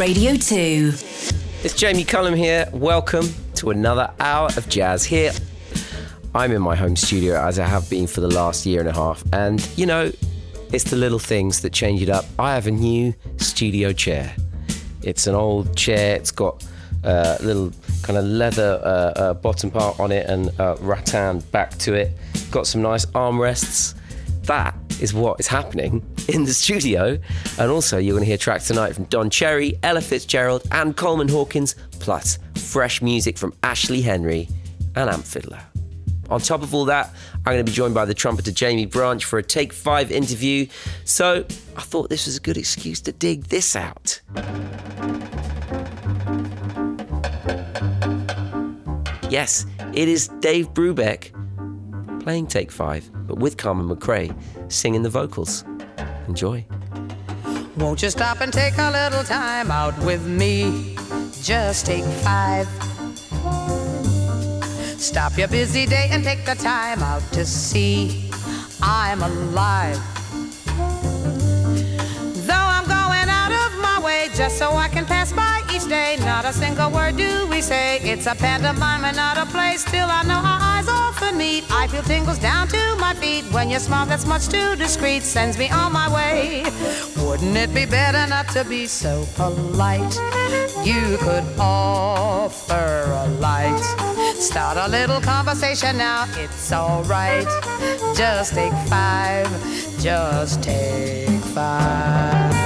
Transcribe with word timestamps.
Radio 0.00 0.36
2. 0.36 0.92
It's 1.64 1.74
Jamie 1.74 2.04
Cullum 2.04 2.36
here. 2.36 2.68
Welcome 2.72 3.26
to 3.56 3.70
another 3.70 4.14
hour 4.20 4.48
of 4.56 4.68
jazz 4.68 5.04
here. 5.04 5.32
I'm 6.36 6.52
in 6.52 6.62
my 6.62 6.76
home 6.76 6.94
studio 6.94 7.34
as 7.44 7.58
I 7.58 7.66
have 7.66 7.90
been 7.90 8.06
for 8.06 8.20
the 8.20 8.28
last 8.28 8.64
year 8.64 8.78
and 8.78 8.88
a 8.88 8.92
half, 8.92 9.24
and 9.32 9.60
you 9.76 9.86
know, 9.86 10.12
it's 10.72 10.84
the 10.84 10.94
little 10.94 11.18
things 11.18 11.62
that 11.62 11.72
change 11.72 12.00
it 12.00 12.08
up. 12.08 12.26
I 12.38 12.54
have 12.54 12.68
a 12.68 12.70
new 12.70 13.12
studio 13.38 13.92
chair. 13.92 14.36
It's 15.02 15.26
an 15.26 15.34
old 15.34 15.76
chair, 15.76 16.14
it's 16.14 16.30
got 16.30 16.64
a 17.02 17.36
little 17.42 17.72
kind 18.04 18.20
of 18.20 18.24
leather 18.24 18.80
uh, 18.84 19.20
uh, 19.20 19.34
bottom 19.34 19.68
part 19.72 19.98
on 19.98 20.12
it 20.12 20.26
and 20.26 20.52
a 20.60 20.76
rattan 20.78 21.40
back 21.50 21.76
to 21.78 21.94
it. 21.94 22.12
Got 22.52 22.68
some 22.68 22.82
nice 22.82 23.04
armrests. 23.06 23.96
That 24.42 24.76
is 25.00 25.14
what 25.14 25.40
is 25.40 25.46
happening 25.46 26.04
in 26.28 26.44
the 26.44 26.52
studio. 26.52 27.18
And 27.58 27.70
also, 27.70 27.98
you're 27.98 28.14
going 28.14 28.24
to 28.24 28.28
hear 28.28 28.36
tracks 28.36 28.66
tonight 28.66 28.94
from 28.94 29.04
Don 29.04 29.30
Cherry, 29.30 29.78
Ella 29.82 30.00
Fitzgerald, 30.00 30.62
and 30.72 30.96
Coleman 30.96 31.28
Hawkins, 31.28 31.74
plus 31.92 32.38
fresh 32.54 33.00
music 33.02 33.38
from 33.38 33.54
Ashley 33.62 34.00
Henry 34.02 34.48
and 34.96 35.10
Amp 35.10 35.24
Fiddler. 35.24 35.60
On 36.30 36.40
top 36.40 36.62
of 36.62 36.74
all 36.74 36.84
that, 36.86 37.14
I'm 37.36 37.54
going 37.54 37.64
to 37.64 37.64
be 37.64 37.74
joined 37.74 37.94
by 37.94 38.04
the 38.04 38.14
trumpeter 38.14 38.50
Jaimie 38.50 38.90
Branch 38.90 39.24
for 39.24 39.38
a 39.38 39.42
Take 39.42 39.72
5 39.72 40.12
interview. 40.12 40.66
So 41.04 41.44
I 41.76 41.80
thought 41.80 42.10
this 42.10 42.26
was 42.26 42.36
a 42.36 42.40
good 42.40 42.58
excuse 42.58 43.00
to 43.02 43.12
dig 43.12 43.44
this 43.44 43.74
out. 43.74 44.20
Yes, 49.30 49.66
it 49.94 50.08
is 50.08 50.28
Dave 50.40 50.72
Brubeck 50.74 51.32
playing 52.28 52.46
Take 52.46 52.70
5, 52.70 53.26
but 53.26 53.38
with 53.38 53.56
Carmen 53.56 53.88
McRae 53.88 54.36
singing 54.70 55.02
the 55.02 55.08
vocals. 55.08 55.64
Enjoy. 56.26 56.62
Won't 57.78 58.02
you 58.02 58.10
stop 58.10 58.42
and 58.42 58.52
take 58.52 58.76
a 58.76 58.90
little 58.90 59.24
time 59.24 59.70
out 59.70 59.98
with 60.04 60.26
me? 60.26 60.94
Just 61.40 61.86
take 61.86 62.04
five. 62.22 62.68
Stop 65.00 65.38
your 65.38 65.48
busy 65.48 65.86
day 65.86 66.08
and 66.10 66.22
take 66.22 66.44
the 66.44 66.54
time 66.56 67.02
out 67.02 67.22
to 67.32 67.46
see 67.46 68.30
I'm 68.82 69.22
alive. 69.22 70.17
Just 74.38 74.56
so 74.56 74.70
I 74.70 74.86
can 74.86 75.04
pass 75.04 75.32
by 75.32 75.62
each 75.74 75.88
day, 75.88 76.16
not 76.20 76.44
a 76.44 76.52
single 76.52 76.92
word 76.92 77.16
do 77.16 77.48
we 77.48 77.60
say. 77.60 77.98
It's 78.02 78.26
a 78.26 78.36
pantomime 78.36 79.04
and 79.04 79.16
not 79.16 79.36
a 79.36 79.44
play. 79.46 79.76
Still, 79.76 80.06
I 80.08 80.22
know 80.22 80.36
our 80.36 80.60
eyes 80.62 80.86
often 80.88 81.36
meet. 81.36 81.64
I 81.72 81.88
feel 81.88 82.04
tingles 82.04 82.38
down 82.38 82.68
to 82.68 82.96
my 83.00 83.14
feet 83.14 83.44
when 83.50 83.68
your 83.68 83.80
smile 83.80 84.06
that's 84.06 84.26
much 84.26 84.46
too 84.46 84.76
discreet 84.76 85.24
sends 85.24 85.58
me 85.58 85.68
on 85.70 85.92
my 85.92 86.06
way. 86.14 86.62
Wouldn't 87.16 87.56
it 87.56 87.74
be 87.74 87.84
better 87.84 88.28
not 88.28 88.48
to 88.50 88.62
be 88.64 88.86
so 88.86 89.26
polite? 89.34 90.14
You 90.84 91.18
could 91.18 91.44
offer 91.58 93.10
a 93.24 93.26
light. 93.40 93.82
Start 94.38 94.78
a 94.78 94.86
little 94.88 95.20
conversation 95.20 95.98
now, 95.98 96.26
it's 96.36 96.72
alright. 96.72 97.48
Just 98.14 98.54
take 98.54 98.72
five, 98.86 99.48
just 99.98 100.62
take 100.62 101.40
five. 101.56 102.57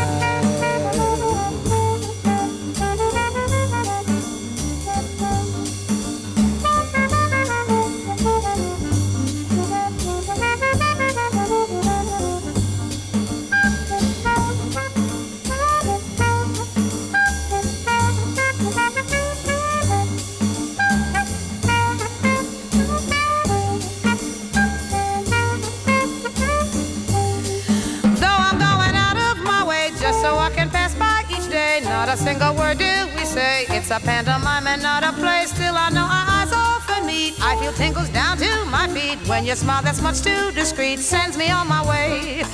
Say. 33.32 33.64
It's 33.70 33.90
a 33.90 33.98
pantomime 33.98 34.66
and 34.66 34.82
not 34.82 35.02
a 35.02 35.12
play. 35.12 35.44
Still, 35.46 35.74
I 35.74 35.88
know 35.88 36.06
our 36.18 36.26
eyes 36.36 36.52
often 36.52 37.06
meet. 37.06 37.32
I 37.40 37.56
feel 37.60 37.72
tingles 37.72 38.10
down 38.10 38.36
to 38.38 38.50
my 38.66 38.86
feet 38.88 39.18
when 39.26 39.44
your 39.44 39.56
smile 39.56 39.82
that's 39.82 40.02
much 40.02 40.20
too 40.20 40.52
discreet 40.52 40.98
sends 40.98 41.36
me 41.36 41.50
on 41.50 41.66
my 41.66 41.82
way. 41.92 42.44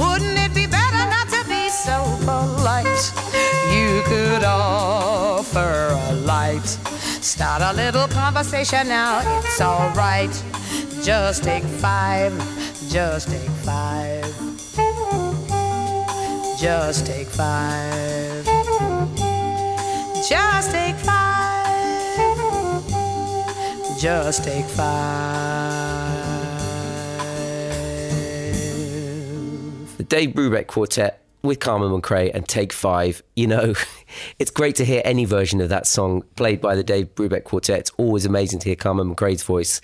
Wouldn't 0.00 0.38
it 0.44 0.52
be 0.54 0.66
better 0.66 1.02
not 1.14 1.28
to 1.36 1.40
be 1.48 1.62
so 1.70 1.96
polite? 2.28 3.02
You 3.74 4.02
could 4.10 4.44
offer 4.44 5.96
a 6.10 6.12
light. 6.32 6.68
Start 7.32 7.62
a 7.62 7.72
little 7.72 8.06
conversation 8.08 8.88
now, 8.88 9.22
it's 9.38 9.60
alright. 9.60 10.34
Just 11.02 11.44
take 11.44 11.64
five, 11.64 12.32
just 12.90 13.28
take 13.30 13.54
five. 13.64 14.24
Just 16.58 17.06
take 17.06 17.28
five. 17.28 18.15
Just 20.28 20.72
take 20.72 20.96
five. 20.96 21.76
Just 23.96 24.42
take 24.42 24.64
five. 24.64 26.16
The 29.98 30.04
Dave 30.04 30.30
Brubeck 30.30 30.66
Quartet 30.66 31.22
with 31.42 31.60
Carmen 31.60 31.90
McRae 31.90 32.34
and 32.34 32.48
Take 32.48 32.72
Five. 32.72 33.22
You 33.36 33.46
know, 33.46 33.74
it's 34.40 34.50
great 34.50 34.74
to 34.76 34.84
hear 34.84 35.00
any 35.04 35.26
version 35.26 35.60
of 35.60 35.68
that 35.68 35.86
song 35.86 36.24
played 36.34 36.60
by 36.60 36.74
the 36.74 36.82
Dave 36.82 37.14
Brubeck 37.14 37.44
Quartet. 37.44 37.78
It's 37.78 37.92
always 37.96 38.26
amazing 38.26 38.58
to 38.60 38.68
hear 38.68 38.76
Carmen 38.76 39.14
McRae's 39.14 39.44
voice. 39.44 39.80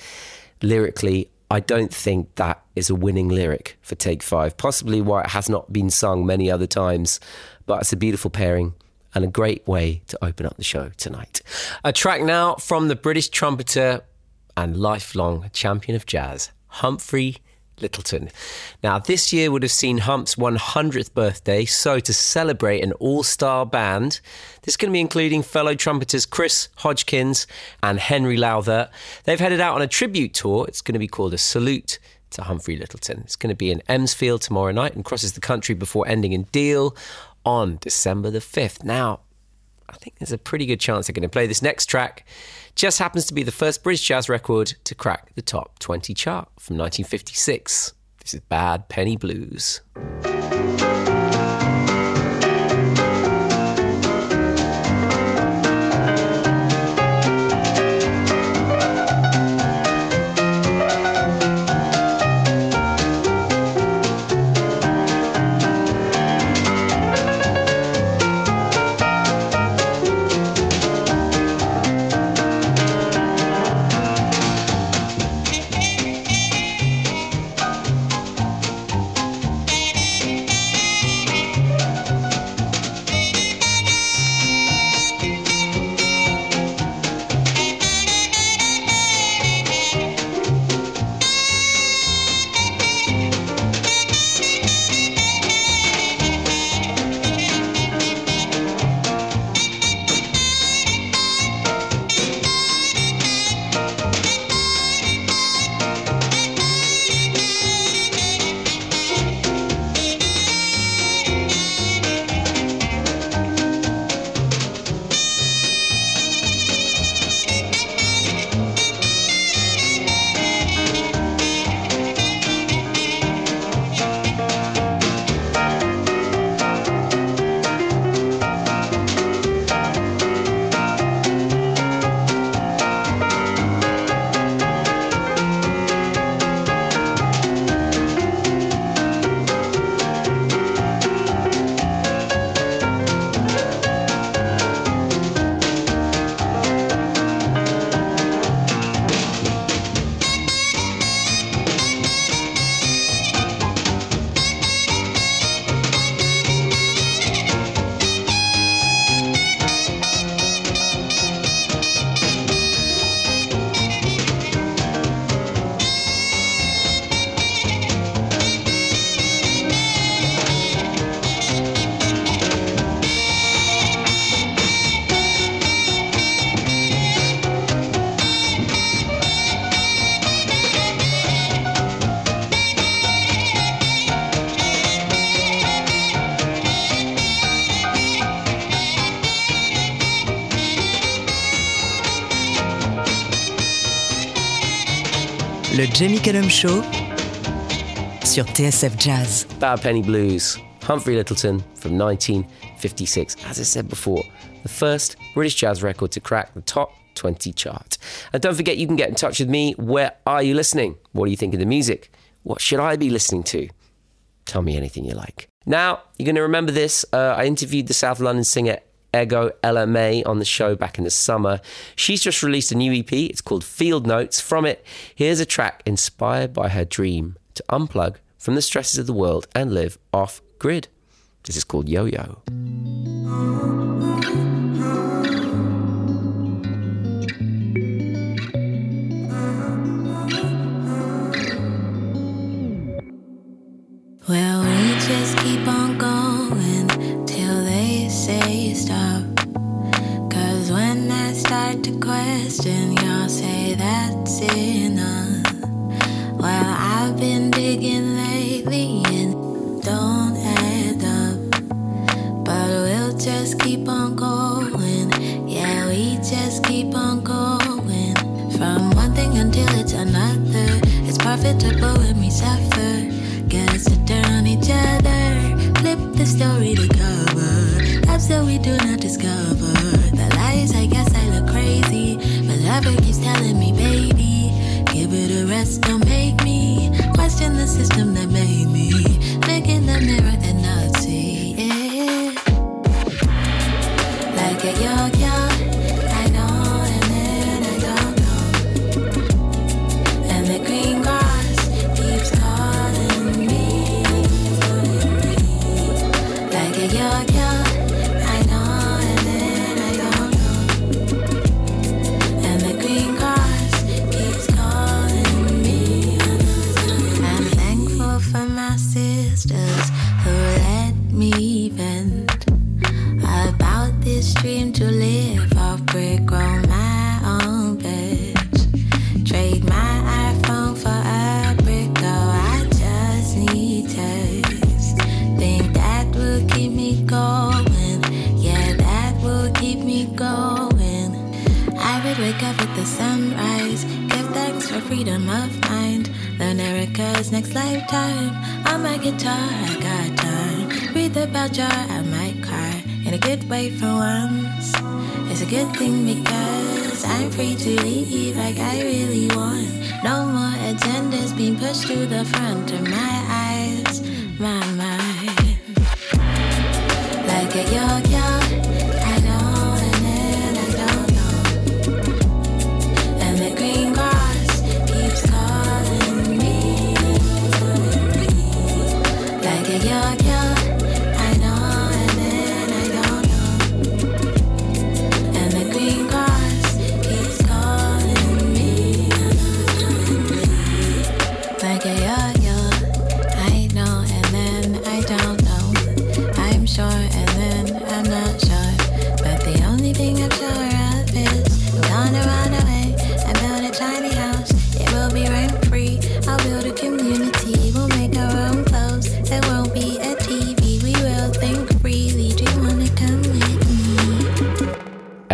Lyrically, 0.60 1.30
I 1.52 1.60
don't 1.60 1.94
think 1.94 2.34
that 2.34 2.60
is 2.74 2.90
a 2.90 2.96
winning 2.96 3.28
lyric 3.28 3.78
for 3.80 3.94
Take 3.94 4.24
Five. 4.24 4.56
Possibly 4.56 5.00
why 5.00 5.20
it 5.20 5.30
has 5.30 5.48
not 5.48 5.72
been 5.72 5.88
sung 5.88 6.26
many 6.26 6.50
other 6.50 6.66
times, 6.66 7.20
but 7.64 7.82
it's 7.82 7.92
a 7.92 7.96
beautiful 7.96 8.28
pairing 8.28 8.74
and 9.14 9.24
a 9.24 9.28
great 9.28 9.66
way 9.66 10.02
to 10.08 10.24
open 10.24 10.46
up 10.46 10.56
the 10.56 10.64
show 10.64 10.90
tonight. 10.96 11.42
A 11.84 11.92
track 11.92 12.22
now 12.22 12.54
from 12.56 12.88
the 12.88 12.96
British 12.96 13.28
trumpeter 13.28 14.02
and 14.56 14.76
lifelong 14.76 15.50
champion 15.52 15.96
of 15.96 16.06
jazz, 16.06 16.50
Humphrey 16.66 17.38
Lyttelton. 17.78 18.30
Now, 18.82 18.98
this 18.98 19.32
year 19.32 19.50
would 19.50 19.62
have 19.62 19.72
seen 19.72 19.98
Hump's 19.98 20.36
100th 20.36 21.12
birthday, 21.14 21.64
so 21.64 21.98
to 22.00 22.14
celebrate 22.14 22.82
an 22.82 22.92
all 22.92 23.22
star 23.22 23.66
band, 23.66 24.20
this 24.62 24.74
is 24.74 24.76
going 24.76 24.90
to 24.90 24.92
be 24.92 25.00
including 25.00 25.42
fellow 25.42 25.74
trumpeters 25.74 26.26
Chris 26.26 26.68
Hodgkins 26.76 27.46
and 27.82 27.98
Henry 27.98 28.36
Lowther. 28.36 28.90
They've 29.24 29.40
headed 29.40 29.60
out 29.60 29.74
on 29.74 29.82
a 29.82 29.88
tribute 29.88 30.34
tour. 30.34 30.66
It's 30.68 30.80
going 30.80 30.94
to 30.94 30.98
be 30.98 31.08
called 31.08 31.34
a 31.34 31.38
Salute 31.38 31.98
to 32.30 32.42
Humphrey 32.42 32.78
Lyttelton. 32.78 33.22
It's 33.24 33.36
going 33.36 33.52
to 33.52 33.56
be 33.56 33.70
in 33.70 33.82
Emsfield 33.88 34.40
tomorrow 34.40 34.72
night 34.72 34.94
and 34.94 35.04
crosses 35.04 35.32
the 35.34 35.40
country 35.40 35.74
before 35.74 36.08
ending 36.08 36.32
in 36.32 36.44
Deal 36.44 36.96
on 37.44 37.78
December 37.80 38.30
the 38.30 38.38
5th. 38.38 38.84
Now, 38.84 39.20
I 39.88 39.96
think 39.96 40.18
there's 40.18 40.32
a 40.32 40.38
pretty 40.38 40.66
good 40.66 40.80
chance 40.80 41.06
they're 41.06 41.14
going 41.14 41.22
to 41.22 41.28
play 41.28 41.46
this 41.46 41.62
next 41.62 41.86
track. 41.86 42.26
Just 42.74 42.98
happens 42.98 43.26
to 43.26 43.34
be 43.34 43.42
the 43.42 43.52
first 43.52 43.82
British 43.82 44.06
jazz 44.06 44.28
record 44.28 44.74
to 44.84 44.94
crack 44.94 45.34
the 45.34 45.42
top 45.42 45.78
20 45.78 46.14
chart 46.14 46.48
from 46.58 46.78
1956. 46.78 47.92
This 48.20 48.34
is 48.34 48.40
Bad 48.40 48.88
Penny 48.88 49.16
Blues. 49.16 49.80
Jamie 195.94 196.20
Cullum 196.20 196.48
Show 196.48 196.82
sur 198.24 198.44
TSF 198.46 198.96
Jazz. 198.96 199.44
Bad 199.60 199.82
Penny 199.82 200.02
Blues, 200.02 200.56
Humphrey 200.82 201.16
Lyttelton 201.16 201.60
from 201.74 201.98
1956. 201.98 203.36
As 203.44 203.60
I 203.60 203.62
said 203.62 203.88
before, 203.90 204.22
the 204.62 204.70
first 204.70 205.16
British 205.34 205.54
jazz 205.56 205.82
record 205.82 206.10
to 206.12 206.20
crack 206.20 206.54
the 206.54 206.62
top 206.62 206.92
20 207.16 207.52
chart. 207.52 207.98
And 208.32 208.42
don't 208.42 208.54
forget, 208.54 208.78
you 208.78 208.86
can 208.86 208.96
get 208.96 209.10
in 209.10 209.14
touch 209.14 209.38
with 209.38 209.50
me. 209.50 209.74
Where 209.74 210.12
are 210.26 210.42
you 210.42 210.54
listening? 210.54 210.96
What 211.12 211.26
do 211.26 211.30
you 211.30 211.36
think 211.36 211.52
of 211.52 211.60
the 211.60 211.66
music? 211.66 212.10
What 212.42 212.62
should 212.62 212.80
I 212.80 212.96
be 212.96 213.10
listening 213.10 213.42
to? 213.44 213.68
Tell 214.46 214.62
me 214.62 214.78
anything 214.78 215.04
you 215.04 215.14
like. 215.14 215.48
Now, 215.66 216.00
you're 216.18 216.24
going 216.24 216.36
to 216.36 216.42
remember 216.42 216.72
this. 216.72 217.04
Uh, 217.12 217.34
I 217.36 217.44
interviewed 217.44 217.86
the 217.86 217.94
South 217.94 218.18
London 218.18 218.44
singer 218.44 218.78
Ego 219.14 219.50
Ella 219.62 219.86
May 219.86 220.22
on 220.24 220.38
the 220.38 220.44
show 220.44 220.74
back 220.74 220.98
in 220.98 221.04
the 221.04 221.10
summer. 221.10 221.60
She's 221.96 222.22
just 222.22 222.42
released 222.42 222.72
a 222.72 222.76
new 222.76 222.92
EP. 222.92 223.12
It's 223.12 223.40
called 223.40 223.64
Field 223.64 224.06
Notes. 224.06 224.40
From 224.40 224.64
it, 224.64 224.84
here's 225.14 225.40
a 225.40 225.46
track 225.46 225.82
inspired 225.84 226.52
by 226.52 226.68
her 226.68 226.84
dream 226.84 227.36
to 227.54 227.64
unplug 227.68 228.16
from 228.38 228.54
the 228.54 228.62
stresses 228.62 228.98
of 228.98 229.06
the 229.06 229.12
world 229.12 229.46
and 229.54 229.72
live 229.72 229.98
off 230.12 230.40
grid. 230.58 230.88
This 231.44 231.56
is 231.56 231.64
called 231.64 231.88
Yo 231.88 232.04
Yo. 232.06 232.42
Well, 244.28 244.62
question, 252.02 252.96
y'all 252.96 253.28
say 253.28 253.74
that's 253.74 254.40
enough. 254.40 255.46
Well, 256.34 256.74
I've 256.78 257.16
been 257.16 257.50
digging 257.52 258.16
lately 258.16 259.02
and 259.06 259.82
don't 259.82 260.36
add 260.36 261.02
up. 261.04 262.44
But 262.44 262.68
we'll 262.68 263.16
just 263.16 263.60
keep 263.60 263.88
on 263.88 264.16
going. 264.16 265.12
Yeah, 265.48 265.88
we 265.88 266.16
just 266.16 266.64
keep 266.64 266.92
on 266.94 267.22
going. 267.22 268.16
From 268.56 268.90
one 268.90 269.14
thing 269.14 269.38
until 269.38 269.68
it's 269.78 269.92
another. 269.92 270.80
It's 271.06 271.18
profitable 271.18 271.94
when 272.02 272.18
we 272.18 272.30
suffer. 272.30 272.62
Us 273.72 273.84
to 273.84 274.04
turn 274.06 274.24
on 274.24 274.46
each 274.46 274.70
other. 274.70 275.56
Flip 275.80 275.98
the 276.14 276.26
story 276.26 276.74
to 276.74 276.88
cover. 276.88 278.00
That's 278.06 278.28
what 278.28 278.46
we 278.46 278.58
do 278.58 278.76
not 278.78 279.00
discover. 279.00 279.72
The 280.16 280.32
lies, 280.36 280.74
I 280.74 280.86
Lover 282.72 282.96
keeps 283.02 283.18
telling 283.18 283.58
me, 283.58 283.70
baby, 283.72 284.50
give 284.94 285.12
it 285.12 285.30
a 285.42 285.46
rest, 285.46 285.82
don't 285.82 286.02
make 286.06 286.42
me 286.42 286.90
question 287.12 287.54
the 287.54 287.66
system 287.66 288.14
that 288.14 288.30
made 288.30 288.66
me. 288.66 288.90
Look 289.46 289.68
in 289.68 289.84
the 289.84 290.00
mirror 290.00 290.38
and 290.40 290.62
not 290.62 290.96
see 290.96 291.54
it. 291.58 292.34
Like 294.38 294.64
a 294.64 294.72
yo-yo, 294.84 295.36
I 296.08 296.24
know 296.32 296.86
and 296.94 297.04
then 297.12 297.62
I 297.72 297.76
don't 297.86 298.14
know. 298.22 298.44
And 300.32 300.46
the 300.46 300.58
green 300.64 301.02
grass 301.02 301.58
keeps 301.94 302.30
calling 302.40 303.46
me. 303.48 304.02
Like 306.56 306.76
a 306.78 306.86
yo-yo, 306.86 307.31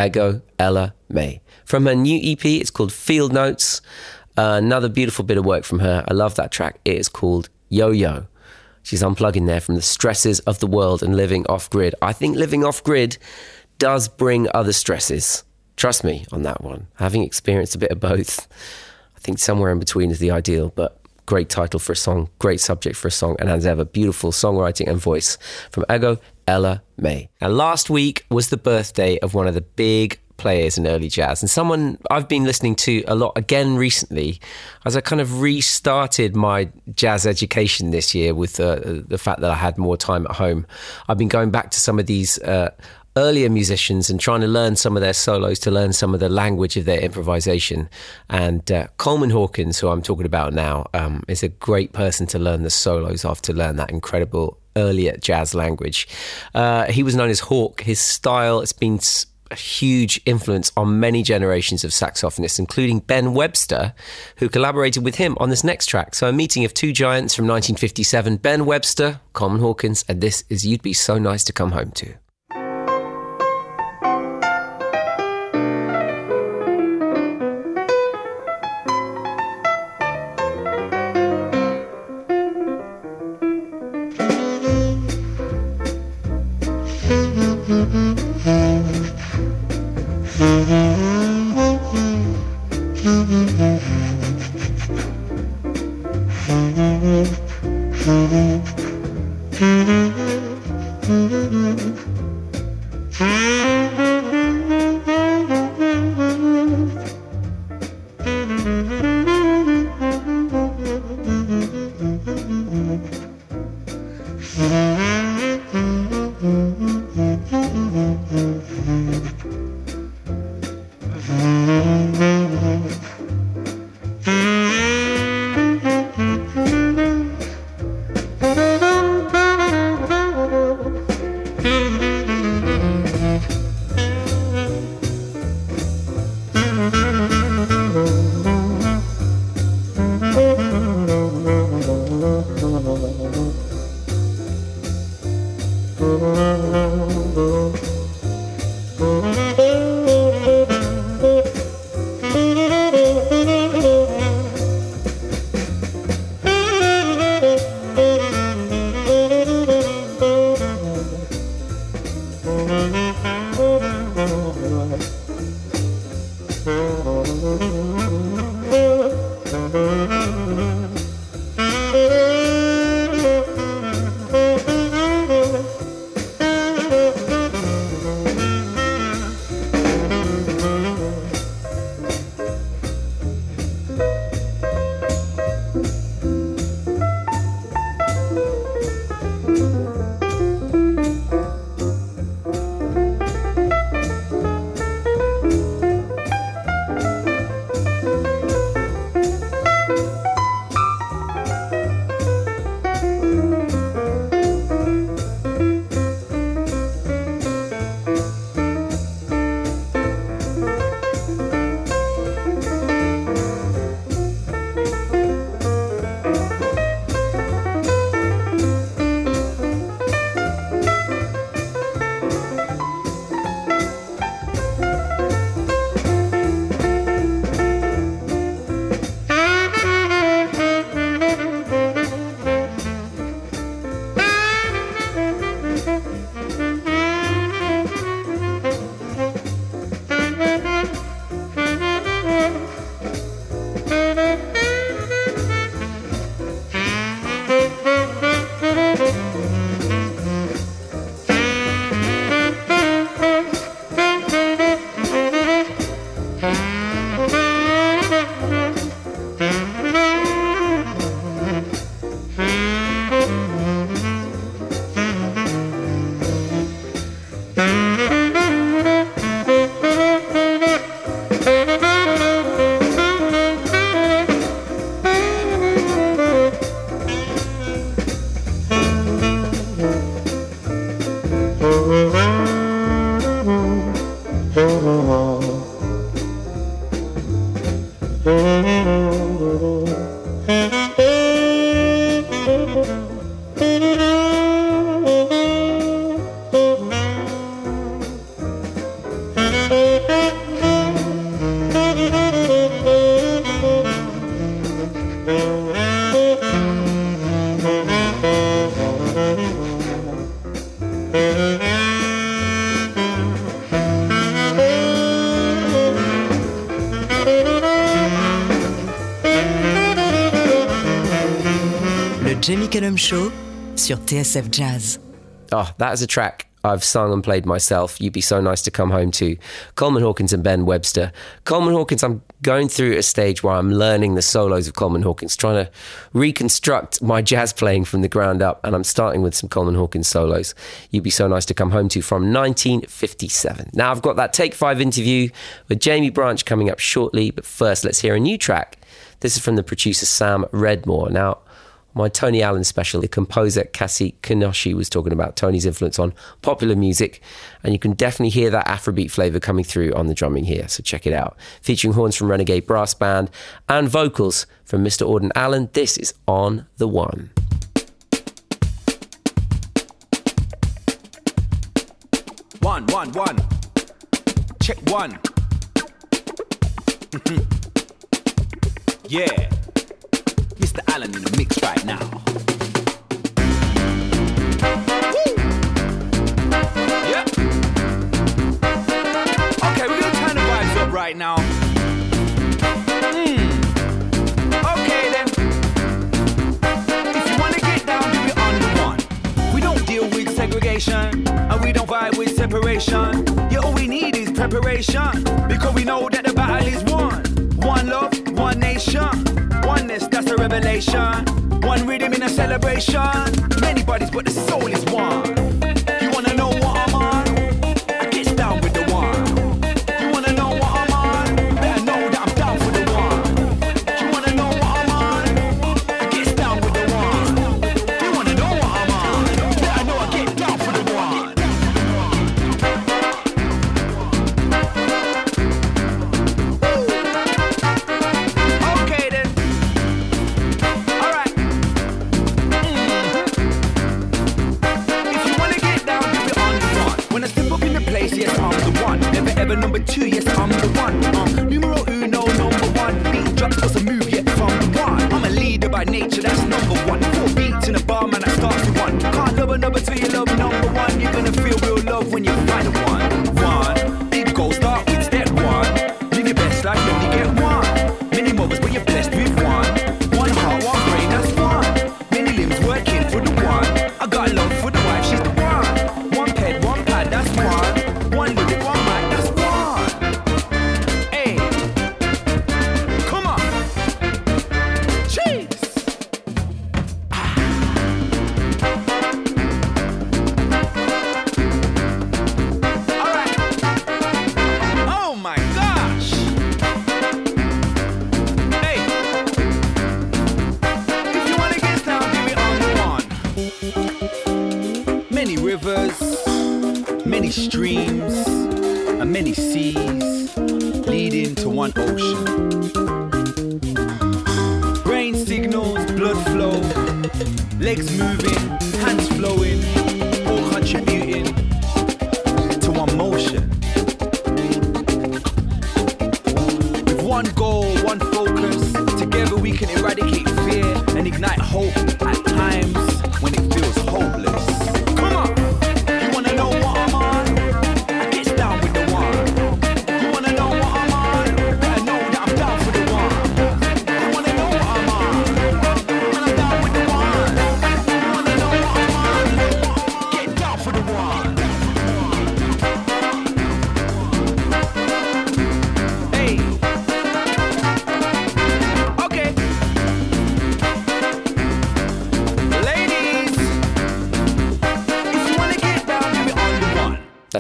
me? 0.08 0.20
Ego 0.20 0.42
Ella 0.58 0.94
May. 1.08 1.40
From 1.64 1.86
her 1.86 1.94
new 1.94 2.18
EP, 2.32 2.44
it's 2.44 2.70
called 2.70 2.92
Field 2.92 3.32
Notes. 3.32 3.80
Uh, 4.36 4.56
another 4.58 4.88
beautiful 4.88 5.24
bit 5.24 5.36
of 5.36 5.44
work 5.44 5.64
from 5.64 5.80
her. 5.80 6.04
I 6.08 6.14
love 6.14 6.34
that 6.36 6.52
track. 6.52 6.80
It 6.84 6.96
is 6.96 7.08
called 7.08 7.48
Yo 7.68 7.90
Yo. 7.90 8.26
She's 8.82 9.02
unplugging 9.02 9.46
there 9.46 9.60
from 9.60 9.74
the 9.74 9.82
stresses 9.82 10.40
of 10.40 10.60
the 10.60 10.66
world 10.66 11.02
and 11.02 11.16
living 11.16 11.46
off 11.48 11.68
grid. 11.68 11.94
I 12.00 12.12
think 12.12 12.36
living 12.36 12.64
off 12.64 12.82
grid 12.82 13.18
does 13.78 14.08
bring 14.08 14.48
other 14.54 14.72
stresses. 14.72 15.44
Trust 15.76 16.04
me 16.04 16.24
on 16.32 16.42
that 16.42 16.62
one. 16.62 16.86
Having 16.94 17.24
experienced 17.24 17.74
a 17.74 17.78
bit 17.78 17.90
of 17.90 18.00
both, 18.00 18.48
I 19.16 19.20
think 19.20 19.38
somewhere 19.38 19.70
in 19.70 19.78
between 19.78 20.10
is 20.10 20.20
the 20.20 20.30
ideal, 20.30 20.72
but 20.74 21.00
great 21.28 21.50
title 21.50 21.78
for 21.78 21.92
a 21.92 21.96
song, 21.96 22.30
great 22.38 22.58
subject 22.58 22.96
for 22.96 23.08
a 23.08 23.10
song, 23.10 23.36
and 23.38 23.50
as 23.50 23.66
ever, 23.66 23.84
beautiful 23.84 24.32
songwriting 24.32 24.88
and 24.88 24.98
voice 24.98 25.36
from 25.70 25.84
Ego 25.92 26.16
Ella 26.46 26.82
May. 26.96 27.28
And 27.42 27.54
last 27.54 27.90
week 27.90 28.24
was 28.30 28.48
the 28.48 28.56
birthday 28.56 29.18
of 29.18 29.34
one 29.34 29.46
of 29.46 29.52
the 29.52 29.60
big 29.60 30.18
players 30.38 30.78
in 30.78 30.86
early 30.86 31.08
jazz 31.08 31.42
and 31.42 31.50
someone 31.50 31.98
I've 32.12 32.28
been 32.28 32.44
listening 32.44 32.76
to 32.76 33.02
a 33.08 33.16
lot 33.16 33.32
again 33.36 33.76
recently 33.76 34.40
as 34.86 34.96
I 34.96 35.00
kind 35.00 35.20
of 35.20 35.42
restarted 35.42 36.36
my 36.36 36.70
jazz 36.94 37.26
education 37.26 37.90
this 37.90 38.14
year 38.14 38.34
with 38.34 38.60
uh, 38.60 38.78
the 38.84 39.18
fact 39.18 39.40
that 39.40 39.50
I 39.50 39.56
had 39.56 39.76
more 39.76 39.96
time 39.96 40.26
at 40.26 40.36
home. 40.36 40.64
I've 41.08 41.18
been 41.18 41.28
going 41.28 41.50
back 41.50 41.72
to 41.72 41.80
some 41.80 41.98
of 41.98 42.06
these 42.06 42.38
uh, 42.42 42.70
earlier 43.18 43.50
musicians 43.50 44.08
and 44.08 44.20
trying 44.20 44.40
to 44.40 44.46
learn 44.46 44.76
some 44.76 44.96
of 44.96 45.00
their 45.00 45.12
solos 45.12 45.58
to 45.58 45.70
learn 45.72 45.92
some 45.92 46.14
of 46.14 46.20
the 46.20 46.28
language 46.28 46.76
of 46.76 46.84
their 46.84 47.00
improvisation. 47.00 47.88
And 48.30 48.70
uh, 48.70 48.86
Coleman 48.96 49.30
Hawkins, 49.30 49.80
who 49.80 49.88
I'm 49.88 50.02
talking 50.02 50.24
about 50.24 50.54
now, 50.54 50.86
um, 50.94 51.24
is 51.26 51.42
a 51.42 51.48
great 51.48 51.92
person 51.92 52.28
to 52.28 52.38
learn 52.38 52.62
the 52.62 52.70
solos 52.70 53.24
off, 53.24 53.42
to 53.42 53.52
learn 53.52 53.74
that 53.76 53.90
incredible 53.90 54.58
earlier 54.76 55.16
jazz 55.16 55.52
language. 55.52 56.06
Uh, 56.54 56.84
he 56.86 57.02
was 57.02 57.16
known 57.16 57.28
as 57.28 57.40
Hawk. 57.40 57.80
His 57.80 57.98
style 57.98 58.60
has 58.60 58.72
been 58.72 59.00
a 59.50 59.56
huge 59.56 60.20
influence 60.24 60.70
on 60.76 61.00
many 61.00 61.24
generations 61.24 61.82
of 61.82 61.90
saxophonists, 61.90 62.60
including 62.60 63.00
Ben 63.00 63.34
Webster, 63.34 63.94
who 64.36 64.48
collaborated 64.48 65.04
with 65.04 65.16
him 65.16 65.36
on 65.40 65.50
this 65.50 65.64
next 65.64 65.86
track. 65.86 66.14
So, 66.14 66.28
a 66.28 66.32
meeting 66.32 66.64
of 66.64 66.72
two 66.72 66.92
giants 66.92 67.34
from 67.34 67.46
1957 67.46 68.36
Ben 68.36 68.64
Webster, 68.64 69.20
Coleman 69.32 69.60
Hawkins, 69.60 70.04
and 70.08 70.20
this 70.20 70.44
is 70.48 70.64
You'd 70.64 70.82
Be 70.82 70.92
So 70.92 71.18
Nice 71.18 71.42
to 71.44 71.52
Come 71.52 71.72
Home 71.72 71.90
To. 71.92 72.14
Sur 323.88 323.96
TSF 323.96 324.50
Jazz. 324.50 324.98
Oh, 325.50 325.72
that 325.78 325.94
is 325.94 326.02
a 326.02 326.06
track 326.06 326.46
I've 326.62 326.84
sung 326.84 327.10
and 327.10 327.24
played 327.24 327.46
myself. 327.46 327.98
You'd 327.98 328.12
be 328.12 328.20
so 328.20 328.38
nice 328.38 328.60
to 328.62 328.70
come 328.70 328.90
home 328.90 329.10
to. 329.12 329.38
Coleman 329.76 330.02
Hawkins 330.02 330.30
and 330.34 330.44
Ben 330.44 330.66
Webster. 330.66 331.10
Coleman 331.44 331.72
Hawkins, 331.72 332.02
I'm 332.02 332.20
going 332.42 332.68
through 332.68 332.98
a 332.98 333.02
stage 333.02 333.42
where 333.42 333.54
I'm 333.54 333.72
learning 333.72 334.14
the 334.14 334.20
solos 334.20 334.68
of 334.68 334.74
Coleman 334.74 335.00
Hawkins, 335.00 335.38
trying 335.38 335.64
to 335.64 335.70
reconstruct 336.12 337.00
my 337.00 337.22
jazz 337.22 337.54
playing 337.54 337.86
from 337.86 338.02
the 338.02 338.10
ground 338.10 338.42
up, 338.42 338.60
and 338.62 338.74
I'm 338.74 338.84
starting 338.84 339.22
with 339.22 339.34
some 339.34 339.48
Coleman 339.48 339.74
Hawkins 339.74 340.06
solos. 340.06 340.54
You'd 340.90 341.02
be 341.02 341.08
so 341.08 341.26
nice 341.26 341.46
to 341.46 341.54
come 341.54 341.70
home 341.70 341.88
to 341.88 342.02
from 342.02 342.30
1957. 342.30 343.70
Now, 343.72 343.90
I've 343.90 344.02
got 344.02 344.16
that 344.16 344.34
Take 344.34 344.52
Five 344.52 344.82
interview 344.82 345.30
with 345.68 345.78
Jaimie 345.78 346.12
Branch 346.12 346.44
coming 346.44 346.68
up 346.68 346.78
shortly, 346.78 347.30
but 347.30 347.46
first, 347.46 347.86
let's 347.86 348.00
hear 348.00 348.14
a 348.14 348.20
new 348.20 348.36
track. 348.36 348.76
This 349.20 349.38
is 349.38 349.42
from 349.42 349.56
the 349.56 349.62
producer 349.62 350.04
Sam 350.04 350.44
Redmore. 350.52 351.10
Now, 351.10 351.38
my 351.98 352.08
Tony 352.08 352.42
Allen 352.42 352.62
special, 352.62 353.00
the 353.00 353.08
composer 353.08 353.64
Kasi 353.64 354.14
Kinoshi 354.22 354.72
was 354.72 354.88
talking 354.88 355.12
about 355.12 355.34
Tony's 355.34 355.66
influence 355.66 355.98
on 355.98 356.14
popular 356.42 356.76
music, 356.76 357.20
and 357.64 357.72
you 357.72 357.78
can 357.78 357.92
definitely 357.92 358.30
hear 358.30 358.50
that 358.50 358.66
Afrobeat 358.68 359.10
flavour 359.10 359.40
coming 359.40 359.64
through 359.64 359.92
on 359.94 360.06
the 360.06 360.14
drumming 360.14 360.44
here, 360.44 360.68
so 360.68 360.80
check 360.80 361.08
it 361.08 361.12
out. 361.12 361.36
Featuring 361.60 361.94
horns 361.94 362.14
from 362.14 362.30
Renegade 362.30 362.68
Brass 362.68 362.94
Band 362.94 363.30
and 363.68 363.88
vocals 363.88 364.46
from 364.64 364.84
Mr. 364.84 365.06
Auden 365.06 365.32
Allen, 365.34 365.70
this 365.72 365.98
is 365.98 366.14
On 366.28 366.66
the 366.76 366.86
One. 366.86 367.30
One, 372.60 372.86
one, 372.86 373.12
one. 373.12 373.38
Check 374.60 374.78
one. 374.90 375.18
yeah. 379.08 379.57
In 380.78 381.12
mix 381.36 381.62
right 381.62 381.84
now. 381.84 382.00
Okay, 389.62 389.86
we're 389.86 390.00
gonna 390.00 390.18
turn 390.18 390.34
the 390.34 390.42
vibes 390.42 390.76
up 390.76 390.92
right 390.92 391.16
now. 391.16 391.36
Hmm. 393.14 393.38
Okay 394.74 395.10
then. 395.14 395.28
If 397.14 397.24
you 397.30 397.36
wanna 397.38 397.60
get 397.60 397.86
down, 397.86 398.02
do 398.12 398.18
it 398.26 398.36
on 398.36 398.54
the 398.60 398.68
one. 398.82 398.98
We 399.54 399.60
don't 399.60 399.86
deal 399.86 400.08
with 400.10 400.34
segregation, 400.34 401.28
and 401.28 401.60
we 401.60 401.72
don't 401.72 401.88
vibe 401.88 402.18
with 402.18 402.34
separation. 402.36 403.24
Yeah, 403.52 403.60
all 403.60 403.72
we 403.72 403.86
need 403.86 404.16
is 404.16 404.32
preparation, 404.32 405.22
because 405.46 405.74
we 405.74 405.84
know 405.84 406.08
that 406.08 406.24
the 406.24 406.32
battle 406.34 406.66
is 406.66 406.82
won. 406.84 407.24
One 407.58 407.86
love, 407.86 408.12
one 408.36 408.58
nation, 408.58 409.08
oneness, 409.62 410.07
revelation. 410.50 411.26
One 411.62 411.86
rhythm 411.86 412.14
in 412.14 412.22
a 412.22 412.28
celebration. 412.28 413.02
Many 413.60 413.82
bodies, 413.82 414.10
but 414.10 414.24
the 414.24 414.30
soul 414.30 414.66
is 414.66 414.87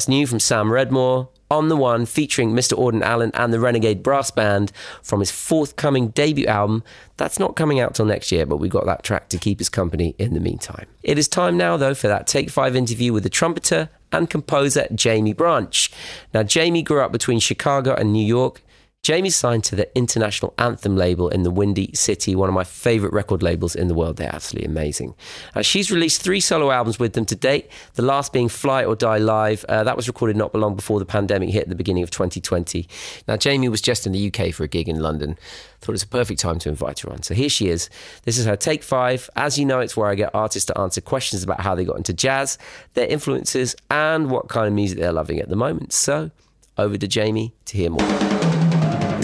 New 0.08 0.26
from 0.26 0.40
Sam 0.40 0.68
Redmore. 0.68 1.28
On 1.50 1.68
the 1.68 1.76
One, 1.76 2.04
featuring 2.04 2.52
Mr. 2.52 2.76
Auden 2.78 3.00
Allen 3.00 3.30
and 3.32 3.54
the 3.54 3.60
Renegade 3.60 4.02
Brass 4.02 4.30
Band 4.30 4.70
from 5.02 5.20
his 5.20 5.30
forthcoming 5.30 6.08
debut 6.08 6.44
album. 6.46 6.84
That's 7.16 7.38
not 7.38 7.56
coming 7.56 7.80
out 7.80 7.94
till 7.94 8.04
next 8.04 8.30
year, 8.30 8.44
but 8.44 8.58
we've 8.58 8.70
got 8.70 8.84
that 8.84 9.02
track 9.02 9.30
to 9.30 9.38
keep 9.38 9.58
us 9.58 9.70
company 9.70 10.14
in 10.18 10.34
the 10.34 10.40
meantime. 10.40 10.84
It 11.02 11.16
is 11.16 11.26
time 11.26 11.56
now, 11.56 11.78
though, 11.78 11.94
for 11.94 12.06
that 12.06 12.26
Take 12.26 12.50
Five 12.50 12.76
interview 12.76 13.14
with 13.14 13.22
the 13.22 13.30
trumpeter 13.30 13.88
and 14.12 14.28
composer 14.28 14.88
Jaimie 14.92 15.36
Branch. 15.36 15.90
Now, 16.34 16.42
Jaimie 16.42 16.84
grew 16.84 17.00
up 17.00 17.12
between 17.12 17.40
Chicago 17.40 17.94
and 17.94 18.12
New 18.12 18.26
York. 18.26 18.60
Jaimie's 19.02 19.36
signed 19.36 19.64
to 19.64 19.74
the 19.74 19.96
International 19.96 20.52
Anthem 20.58 20.94
label 20.94 21.30
in 21.30 21.42
the 21.42 21.50
Windy 21.50 21.90
City, 21.94 22.34
one 22.34 22.50
of 22.50 22.54
my 22.54 22.64
favorite 22.64 23.12
record 23.14 23.42
labels 23.42 23.74
in 23.74 23.88
the 23.88 23.94
world. 23.94 24.18
They're 24.18 24.34
absolutely 24.34 24.68
amazing. 24.68 25.14
Uh, 25.54 25.62
she's 25.62 25.90
released 25.90 26.20
three 26.20 26.40
solo 26.40 26.70
albums 26.70 26.98
with 26.98 27.14
them 27.14 27.24
to 27.26 27.34
date, 27.34 27.70
the 27.94 28.02
last 28.02 28.34
being 28.34 28.50
Fly 28.50 28.84
or 28.84 28.94
Die 28.94 29.16
Live. 29.16 29.64
Uh, 29.66 29.82
that 29.84 29.96
was 29.96 30.08
recorded 30.08 30.36
not 30.36 30.54
long 30.54 30.76
before 30.76 30.98
the 30.98 31.06
pandemic 31.06 31.48
hit 31.48 31.62
at 31.62 31.68
the 31.70 31.74
beginning 31.74 32.02
of 32.02 32.10
2020. 32.10 32.86
Now, 33.26 33.36
Jaimie 33.36 33.70
was 33.70 33.80
just 33.80 34.06
in 34.06 34.12
the 34.12 34.30
UK 34.30 34.52
for 34.52 34.64
a 34.64 34.68
gig 34.68 34.90
in 34.90 35.00
London. 35.00 35.38
I 35.38 35.86
thought 35.86 35.92
it 35.92 35.92
was 35.92 36.02
a 36.02 36.08
perfect 36.08 36.40
time 36.40 36.58
to 36.58 36.68
invite 36.68 37.00
her 37.00 37.10
on. 37.10 37.22
So 37.22 37.32
here 37.34 37.48
she 37.48 37.68
is. 37.68 37.88
This 38.24 38.36
is 38.36 38.44
her 38.44 38.56
Take 38.56 38.82
Five. 38.82 39.30
As 39.36 39.58
you 39.58 39.64
know, 39.64 39.80
it's 39.80 39.96
where 39.96 40.08
I 40.10 40.16
get 40.16 40.34
artists 40.34 40.66
to 40.66 40.78
answer 40.78 41.00
questions 41.00 41.42
about 41.42 41.60
how 41.60 41.74
they 41.74 41.86
got 41.86 41.96
into 41.96 42.12
jazz, 42.12 42.58
their 42.92 43.06
influences, 43.06 43.74
and 43.90 44.30
what 44.30 44.48
kind 44.48 44.66
of 44.66 44.74
music 44.74 44.98
they're 44.98 45.12
loving 45.12 45.40
at 45.40 45.48
the 45.48 45.56
moment. 45.56 45.94
So, 45.94 46.30
over 46.76 46.98
to 46.98 47.08
Jaimie 47.08 47.52
to 47.66 47.76
hear 47.76 47.90
more. 47.90 48.77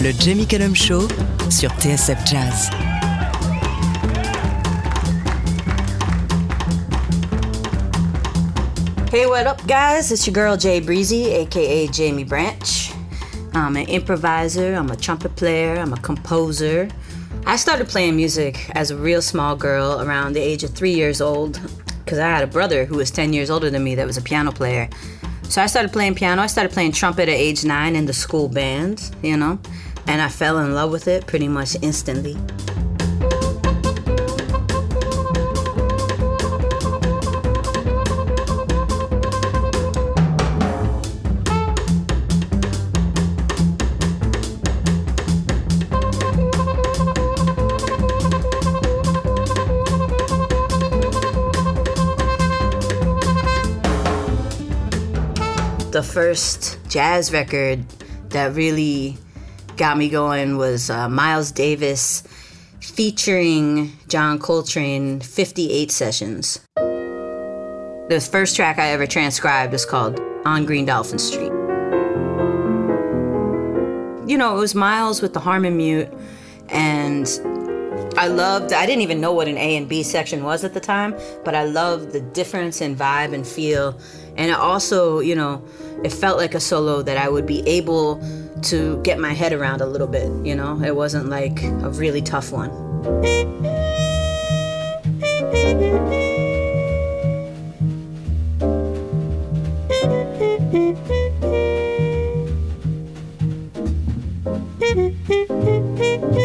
Le 0.05 0.11
Jamie 0.11 0.45
Cullum 0.45 0.75
Show 0.75 1.07
sur 1.49 1.71
TSF 1.79 2.23
Jazz. 2.27 2.69
Hey, 9.09 9.25
what 9.25 9.47
up, 9.47 9.65
guys? 9.65 10.11
It's 10.11 10.27
your 10.27 10.35
girl 10.35 10.57
Jay 10.57 10.79
Breezy, 10.79 11.31
aka 11.31 11.87
Jaimie 11.87 12.29
Branch. 12.29 12.91
I'm 13.55 13.75
an 13.77 13.87
improviser, 13.87 14.75
I'm 14.75 14.91
a 14.91 14.95
trumpet 14.95 15.35
player, 15.35 15.75
I'm 15.79 15.91
a 15.91 15.99
composer. 16.01 16.87
I 17.47 17.55
started 17.55 17.87
playing 17.87 18.15
music 18.15 18.69
as 18.75 18.91
a 18.91 18.95
real 18.95 19.23
small 19.23 19.55
girl 19.55 20.01
around 20.01 20.33
the 20.33 20.39
age 20.39 20.63
of 20.63 20.69
three 20.69 20.93
years 20.93 21.19
old 21.19 21.59
because 22.03 22.19
I 22.19 22.27
had 22.27 22.43
a 22.43 22.47
brother 22.47 22.85
who 22.85 22.97
was 22.97 23.09
10 23.09 23.33
years 23.33 23.49
older 23.49 23.71
than 23.71 23.83
me 23.83 23.95
that 23.95 24.05
was 24.05 24.17
a 24.17 24.21
piano 24.21 24.51
player. 24.51 24.87
So 25.49 25.63
I 25.63 25.65
started 25.65 25.91
playing 25.91 26.13
piano. 26.13 26.43
I 26.43 26.47
started 26.47 26.73
playing 26.73 26.91
trumpet 26.91 27.27
at 27.27 27.35
age 27.35 27.65
nine 27.65 27.95
in 27.95 28.05
the 28.05 28.13
school 28.13 28.47
band, 28.47 29.09
you 29.23 29.37
know, 29.37 29.57
and 30.07 30.21
I 30.21 30.29
fell 30.29 30.59
in 30.59 30.73
love 30.73 30.91
with 30.91 31.07
it 31.07 31.27
pretty 31.27 31.47
much 31.47 31.75
instantly. 31.81 32.37
the 55.95 56.03
first 56.03 56.77
jazz 56.89 57.31
record 57.31 57.81
that 58.27 58.53
really 58.53 59.17
got 59.77 59.97
me 59.97 60.09
going 60.09 60.57
was 60.57 60.89
uh, 60.89 61.09
Miles 61.09 61.51
Davis 61.51 62.23
featuring 62.79 63.91
John 64.07 64.39
Coltrane 64.39 65.19
58 65.19 65.91
sessions. 65.91 66.59
The 66.75 68.25
first 68.31 68.55
track 68.55 68.79
I 68.79 68.89
ever 68.89 69.05
transcribed 69.07 69.73
is 69.73 69.85
called 69.85 70.19
On 70.45 70.65
Green 70.65 70.85
Dolphin 70.85 71.19
Street. 71.19 71.51
You 74.27 74.37
know, 74.37 74.55
it 74.55 74.59
was 74.59 74.75
Miles 74.75 75.21
with 75.21 75.33
the 75.33 75.39
harmon 75.39 75.77
mute, 75.77 76.09
and 76.69 77.27
I 78.17 78.27
loved, 78.27 78.71
I 78.71 78.85
didn't 78.85 79.01
even 79.01 79.19
know 79.19 79.33
what 79.33 79.47
an 79.47 79.57
A 79.57 79.75
and 79.75 79.89
B 79.89 80.03
section 80.03 80.43
was 80.43 80.63
at 80.63 80.73
the 80.73 80.79
time, 80.79 81.15
but 81.43 81.53
I 81.53 81.65
loved 81.65 82.11
the 82.11 82.21
difference 82.21 82.81
in 82.81 82.95
vibe 82.95 83.33
and 83.33 83.45
feel. 83.45 83.99
And 84.37 84.51
it 84.51 84.57
also, 84.57 85.19
you 85.19 85.35
know, 85.35 85.63
it 86.03 86.11
felt 86.11 86.37
like 86.37 86.55
a 86.55 86.59
solo 86.59 87.01
that 87.01 87.17
I 87.17 87.29
would 87.29 87.45
be 87.45 87.61
able 87.67 88.21
to 88.63 89.01
get 89.03 89.19
my 89.19 89.33
head 89.33 89.53
around 89.53 89.81
a 89.81 89.85
little 89.85 90.07
bit, 90.07 90.31
you 90.45 90.55
know? 90.55 90.81
It 90.81 90.95
wasn't 90.95 91.29
like 91.29 91.63
a 91.63 91.89
really 91.89 92.21
tough 92.21 92.51
one. 92.51 92.71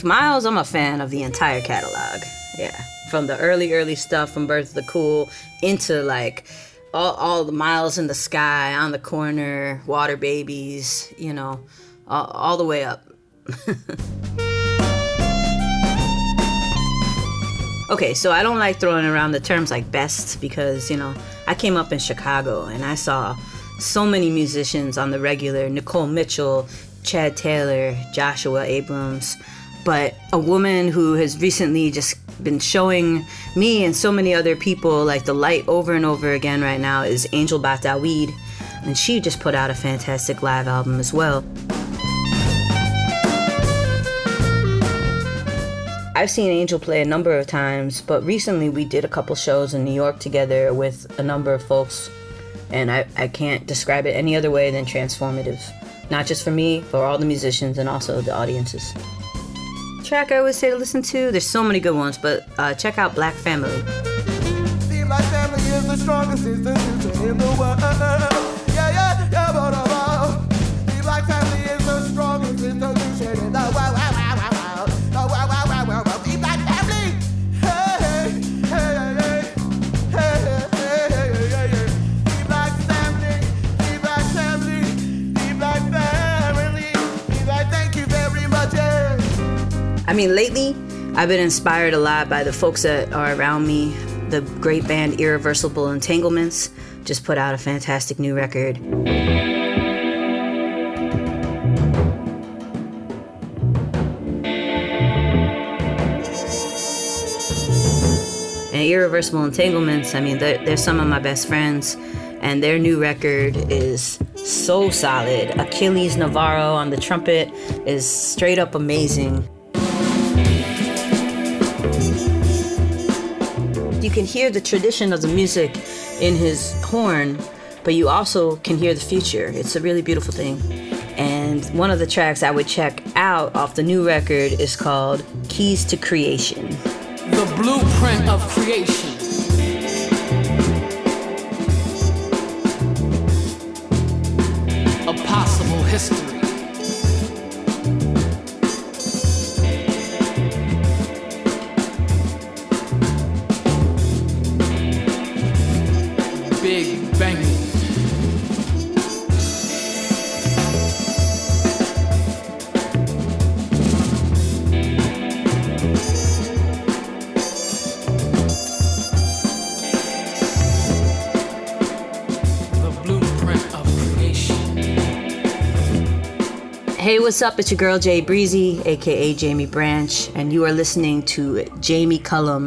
with 0.00 0.08
Miles, 0.08 0.46
I'm 0.46 0.56
a 0.56 0.64
fan 0.64 1.02
of 1.02 1.10
the 1.10 1.22
entire 1.22 1.60
catalog. 1.60 2.22
Yeah, 2.58 2.74
from 3.10 3.26
the 3.26 3.36
early, 3.38 3.74
early 3.74 3.94
stuff 3.94 4.32
from 4.32 4.46
Birth 4.46 4.70
of 4.70 4.74
the 4.74 4.82
Cool 4.84 5.28
into 5.62 6.02
like 6.02 6.46
all, 6.94 7.14
all 7.16 7.44
the 7.44 7.52
Miles 7.52 7.98
in 7.98 8.06
the 8.06 8.14
Sky, 8.14 8.72
On 8.74 8.92
the 8.92 8.98
Corner, 8.98 9.82
Water 9.86 10.16
Babies, 10.16 11.12
you 11.18 11.34
know, 11.34 11.60
all, 12.08 12.24
all 12.26 12.56
the 12.56 12.64
way 12.64 12.84
up. 12.84 13.04
Okay, 17.90 18.14
so 18.14 18.30
I 18.30 18.44
don't 18.44 18.60
like 18.60 18.76
throwing 18.76 19.04
around 19.04 19.32
the 19.32 19.40
terms 19.40 19.72
like 19.72 19.90
best 19.90 20.40
because, 20.40 20.92
you 20.92 20.96
know, 20.96 21.12
I 21.48 21.56
came 21.56 21.76
up 21.76 21.90
in 21.90 21.98
Chicago 21.98 22.66
and 22.66 22.84
I 22.84 22.94
saw 22.94 23.34
so 23.80 24.06
many 24.06 24.30
musicians 24.30 24.96
on 24.96 25.10
the 25.10 25.18
regular 25.18 25.68
Nicole 25.68 26.06
Mitchell, 26.06 26.68
Chad 27.02 27.36
Taylor, 27.36 27.96
Joshua 28.12 28.62
Abrams. 28.62 29.36
But 29.84 30.14
a 30.32 30.38
woman 30.38 30.88
who 30.88 31.14
has 31.14 31.40
recently 31.40 31.90
just 31.90 32.16
been 32.42 32.58
showing 32.58 33.24
me 33.56 33.84
and 33.84 33.94
so 33.94 34.10
many 34.10 34.34
other 34.34 34.56
people 34.56 35.04
like 35.04 35.24
the 35.24 35.34
light 35.34 35.66
over 35.68 35.94
and 35.94 36.04
over 36.04 36.32
again 36.32 36.62
right 36.62 36.80
now 36.80 37.02
is 37.02 37.28
Angel 37.32 37.58
Bat 37.58 37.82
Dawid. 37.82 38.32
And 38.82 38.96
she 38.96 39.20
just 39.20 39.40
put 39.40 39.54
out 39.54 39.70
a 39.70 39.74
fantastic 39.74 40.42
live 40.42 40.66
album 40.66 41.00
as 41.00 41.12
well. 41.12 41.44
I've 46.20 46.30
seen 46.30 46.50
Angel 46.50 46.78
play 46.78 47.00
a 47.00 47.04
number 47.06 47.38
of 47.38 47.46
times, 47.46 48.02
but 48.02 48.22
recently 48.24 48.68
we 48.68 48.84
did 48.84 49.06
a 49.06 49.08
couple 49.08 49.34
shows 49.34 49.72
in 49.72 49.84
New 49.84 49.92
York 49.92 50.18
together 50.18 50.74
with 50.74 51.18
a 51.18 51.22
number 51.22 51.54
of 51.54 51.62
folks, 51.62 52.10
and 52.70 52.90
I, 52.90 53.06
I 53.16 53.28
can't 53.28 53.66
describe 53.66 54.04
it 54.04 54.10
any 54.10 54.36
other 54.36 54.50
way 54.50 54.70
than 54.70 54.84
transformative. 54.84 55.58
Not 56.10 56.26
just 56.26 56.44
for 56.44 56.50
me, 56.50 56.82
for 56.82 57.06
all 57.06 57.16
the 57.16 57.24
musicians 57.24 57.78
and 57.78 57.88
also 57.88 58.20
the 58.20 58.34
audiences. 58.34 58.92
Track 60.10 60.32
I 60.32 60.38
always 60.38 60.56
say 60.56 60.70
to 60.70 60.76
listen 60.76 61.02
to, 61.02 61.30
there's 61.30 61.46
so 61.46 61.62
many 61.62 61.78
good 61.78 61.94
ones, 61.94 62.18
but 62.18 62.44
uh, 62.58 62.74
check 62.74 62.98
out 62.98 63.14
Black 63.14 63.32
Family. 63.32 63.70
I 90.10 90.12
mean, 90.12 90.34
lately, 90.34 90.74
I've 91.14 91.28
been 91.28 91.38
inspired 91.38 91.94
a 91.94 91.98
lot 91.98 92.28
by 92.28 92.42
the 92.42 92.52
folks 92.52 92.82
that 92.82 93.12
are 93.12 93.32
around 93.32 93.68
me. 93.68 93.90
The 94.28 94.40
great 94.60 94.88
band 94.88 95.20
Irreversible 95.20 95.92
Entanglements 95.92 96.70
just 97.04 97.24
put 97.24 97.38
out 97.38 97.54
a 97.54 97.58
fantastic 97.58 98.18
new 98.18 98.34
record. 98.34 98.78
And 98.78 99.06
Irreversible 108.74 109.44
Entanglements, 109.44 110.16
I 110.16 110.20
mean, 110.20 110.38
they're, 110.38 110.58
they're 110.64 110.76
some 110.76 110.98
of 110.98 111.06
my 111.06 111.20
best 111.20 111.46
friends, 111.46 111.96
and 112.40 112.64
their 112.64 112.80
new 112.80 113.00
record 113.00 113.54
is 113.70 114.18
so 114.34 114.90
solid. 114.90 115.50
Aquiles 115.50 116.16
Navarro 116.16 116.74
on 116.74 116.90
the 116.90 116.96
trumpet 116.96 117.48
is 117.86 118.04
straight 118.04 118.58
up 118.58 118.74
amazing. 118.74 119.48
You 124.10 124.16
can 124.16 124.24
hear 124.24 124.50
the 124.50 124.60
tradition 124.60 125.12
of 125.12 125.22
the 125.22 125.28
music 125.28 125.70
in 126.20 126.34
his 126.34 126.74
horn, 126.82 127.38
but 127.84 127.94
you 127.94 128.08
also 128.08 128.56
can 128.56 128.76
hear 128.76 128.92
the 128.92 129.00
future. 129.00 129.46
It's 129.54 129.76
a 129.76 129.80
really 129.80 130.02
beautiful 130.02 130.34
thing. 130.34 130.60
And 131.16 131.64
one 131.66 131.92
of 131.92 132.00
the 132.00 132.08
tracks 132.08 132.42
I 132.42 132.50
would 132.50 132.66
check 132.66 133.04
out 133.14 133.54
off 133.54 133.76
the 133.76 133.84
new 133.84 134.04
record 134.04 134.60
is 134.60 134.74
called 134.74 135.24
Keys 135.48 135.84
to 135.84 135.96
Creation. 135.96 136.70
the 136.70 137.46
blueprint 137.56 138.28
of 138.28 138.40
creation. 138.48 139.09
What's 177.30 177.42
up? 177.42 177.60
It's 177.60 177.70
your 177.70 177.78
girl 177.78 178.00
Jay 178.00 178.20
Breezy, 178.20 178.82
aka 178.84 179.32
Jaimie 179.32 179.70
Branch, 179.70 180.30
and 180.34 180.52
you 180.52 180.64
are 180.64 180.72
listening 180.72 181.22
to 181.26 181.64
Jamie 181.78 182.18
Cullum. 182.18 182.66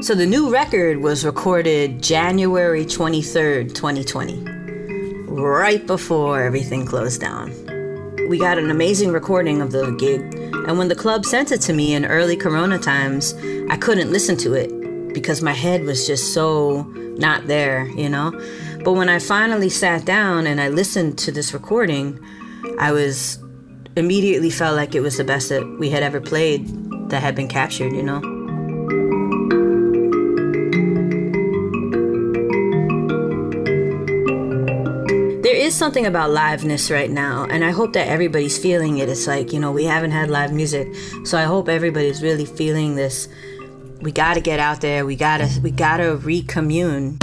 So 0.00 0.14
the 0.14 0.26
new 0.26 0.48
record 0.48 0.98
was 0.98 1.24
recorded 1.24 2.00
January 2.00 2.84
23rd, 2.84 3.74
2020, 3.74 4.44
right 5.24 5.84
before 5.84 6.40
everything 6.40 6.86
closed 6.86 7.20
down. 7.20 7.50
We 8.28 8.38
got 8.38 8.58
an 8.58 8.70
amazing 8.70 9.10
recording 9.10 9.60
of 9.60 9.72
the 9.72 9.90
gig, 9.90 10.20
and 10.68 10.78
when 10.78 10.86
the 10.86 10.94
club 10.94 11.24
sent 11.24 11.50
it 11.50 11.62
to 11.62 11.72
me 11.72 11.94
in 11.94 12.04
early 12.04 12.36
Corona 12.36 12.78
times, 12.78 13.34
I 13.70 13.76
couldn't 13.76 14.12
listen 14.12 14.36
to 14.36 14.54
it 14.54 14.75
because 15.16 15.40
my 15.40 15.52
head 15.52 15.84
was 15.84 16.06
just 16.06 16.34
so 16.34 16.82
not 17.16 17.46
there, 17.46 17.86
you 17.96 18.06
know? 18.06 18.38
But 18.84 18.92
when 18.92 19.08
I 19.08 19.18
finally 19.18 19.70
sat 19.70 20.04
down 20.04 20.46
and 20.46 20.60
I 20.60 20.68
listened 20.68 21.16
to 21.20 21.32
this 21.32 21.54
recording, 21.54 22.20
I 22.78 22.92
was 22.92 23.38
immediately 23.96 24.50
felt 24.50 24.76
like 24.76 24.94
it 24.94 25.00
was 25.00 25.16
the 25.16 25.24
best 25.24 25.48
that 25.48 25.64
we 25.80 25.88
had 25.88 26.02
ever 26.02 26.20
played 26.20 26.68
that 27.08 27.22
had 27.22 27.34
been 27.34 27.48
captured, 27.48 27.94
you 27.94 28.02
know? 28.02 28.20
There 35.42 35.56
is 35.56 35.74
something 35.74 36.04
about 36.04 36.28
liveness 36.28 36.90
right 36.90 37.10
now, 37.10 37.46
and 37.48 37.64
I 37.64 37.70
hope 37.70 37.94
that 37.94 38.06
everybody's 38.06 38.58
feeling 38.58 38.98
it. 38.98 39.08
It's 39.08 39.26
like, 39.26 39.54
you 39.54 39.60
know, 39.60 39.72
we 39.72 39.84
haven't 39.84 40.10
had 40.10 40.28
live 40.28 40.52
music, 40.52 40.94
so 41.24 41.38
I 41.38 41.44
hope 41.44 41.70
everybody's 41.70 42.22
really 42.22 42.44
feeling 42.44 42.96
this. 42.96 43.28
We 44.06 44.12
gotta 44.12 44.40
get 44.40 44.60
out 44.60 44.82
there, 44.82 45.04
we 45.04 45.16
gotta 45.16 45.48
we 45.60 45.72
gotta 45.72 46.16
recommune. 46.18 47.20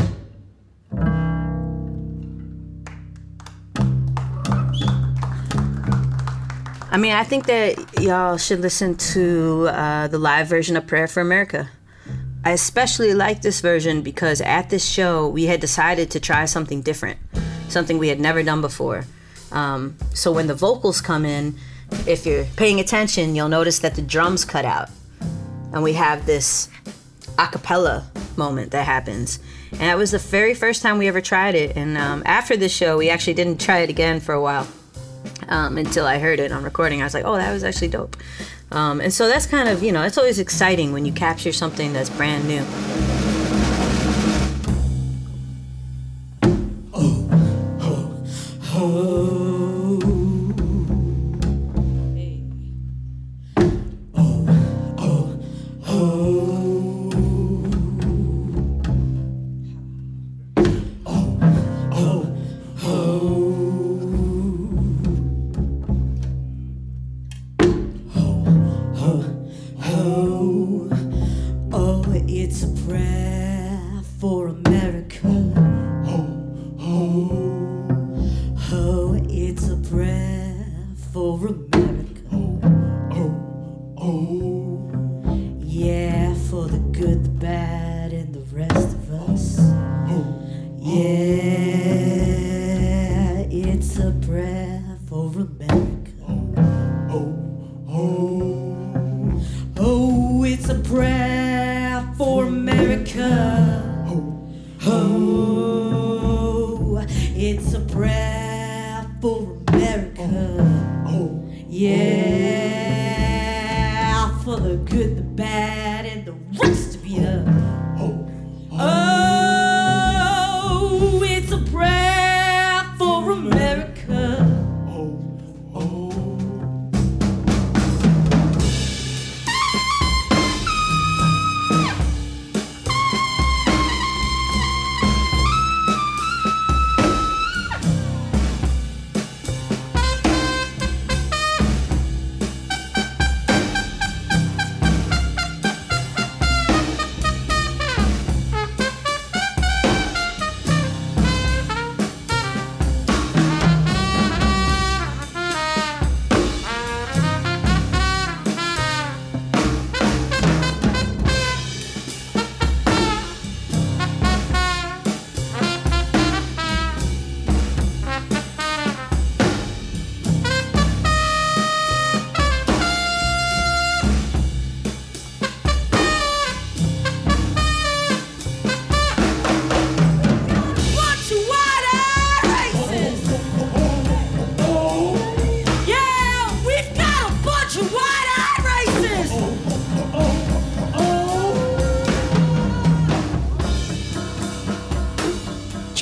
I 6.92 6.98
mean, 6.98 7.14
I 7.14 7.24
think 7.24 7.46
that 7.46 8.02
y'all 8.02 8.36
should 8.36 8.60
listen 8.60 8.98
to 9.14 9.70
uh, 9.70 10.10
the 10.10 10.18
live 10.18 10.48
version 10.48 10.76
of 10.76 10.86
Prayer 10.86 11.08
for 11.08 11.24
Amerikka. 11.24 11.70
I 12.44 12.52
especially 12.52 13.14
like 13.14 13.44
this 13.44 13.62
version 13.62 14.02
because 14.02 14.42
at 14.42 14.70
this 14.70 14.86
show 14.86 15.30
we 15.30 15.46
had 15.46 15.62
decided 15.62 16.12
to 16.12 16.20
try 16.20 16.44
something 16.44 16.82
different, 16.82 17.18
something 17.70 17.98
we 17.98 18.10
had 18.10 18.20
never 18.20 18.44
done 18.44 18.60
before. 18.60 19.06
Um, 19.54 19.96
so 20.14 20.34
when 20.34 20.48
the 20.48 20.54
vocals 20.54 21.00
come 21.00 21.24
in, 21.24 21.56
if 22.06 22.26
you're 22.26 22.44
paying 22.58 22.82
attention, 22.82 23.36
you'll 23.36 23.48
notice 23.48 23.80
that 23.80 23.96
the 23.96 24.02
drums 24.02 24.44
cut 24.44 24.66
out, 24.66 24.90
and 25.74 25.84
we 25.84 25.94
have 25.94 26.26
this 26.26 26.70
a 27.38 27.48
cappella 27.48 28.10
moment 28.38 28.72
that 28.72 28.86
happens. 28.86 29.40
And 29.72 29.82
that 29.82 29.98
was 29.98 30.12
the 30.12 30.20
very 30.20 30.54
first 30.54 30.82
time 30.82 30.98
we 30.98 31.08
ever 31.08 31.22
tried 31.22 31.56
it. 31.56 31.76
And 31.76 31.98
um, 31.98 32.24
after 32.26 32.56
the 32.56 32.70
show, 32.70 32.98
we 32.98 33.10
actually 33.10 33.34
didn't 33.34 33.60
try 33.60 33.80
it 33.80 33.90
again 33.90 34.20
for 34.20 34.34
a 34.34 34.42
while 34.42 34.68
um, 35.48 35.78
until 35.78 36.06
I 36.06 36.20
heard 36.20 36.40
it 36.40 36.52
on 36.52 36.64
recording. 36.64 37.02
I 37.02 37.06
was 37.06 37.14
like, 37.14 37.26
oh, 37.26 37.36
that 37.36 37.52
was 37.52 37.64
actually 37.64 37.90
dope. 37.90 38.16
Um, 38.72 39.02
and 39.02 39.14
so 39.14 39.28
that's 39.28 39.46
kind 39.46 39.70
of, 39.70 39.84
you 39.84 39.92
know, 39.92 40.04
it's 40.04 40.18
always 40.18 40.40
exciting 40.40 40.94
when 40.94 41.06
you 41.06 41.14
capture 41.14 41.52
something 41.52 41.94
that's 41.94 42.10
brand 42.10 42.48
new. 42.48 43.13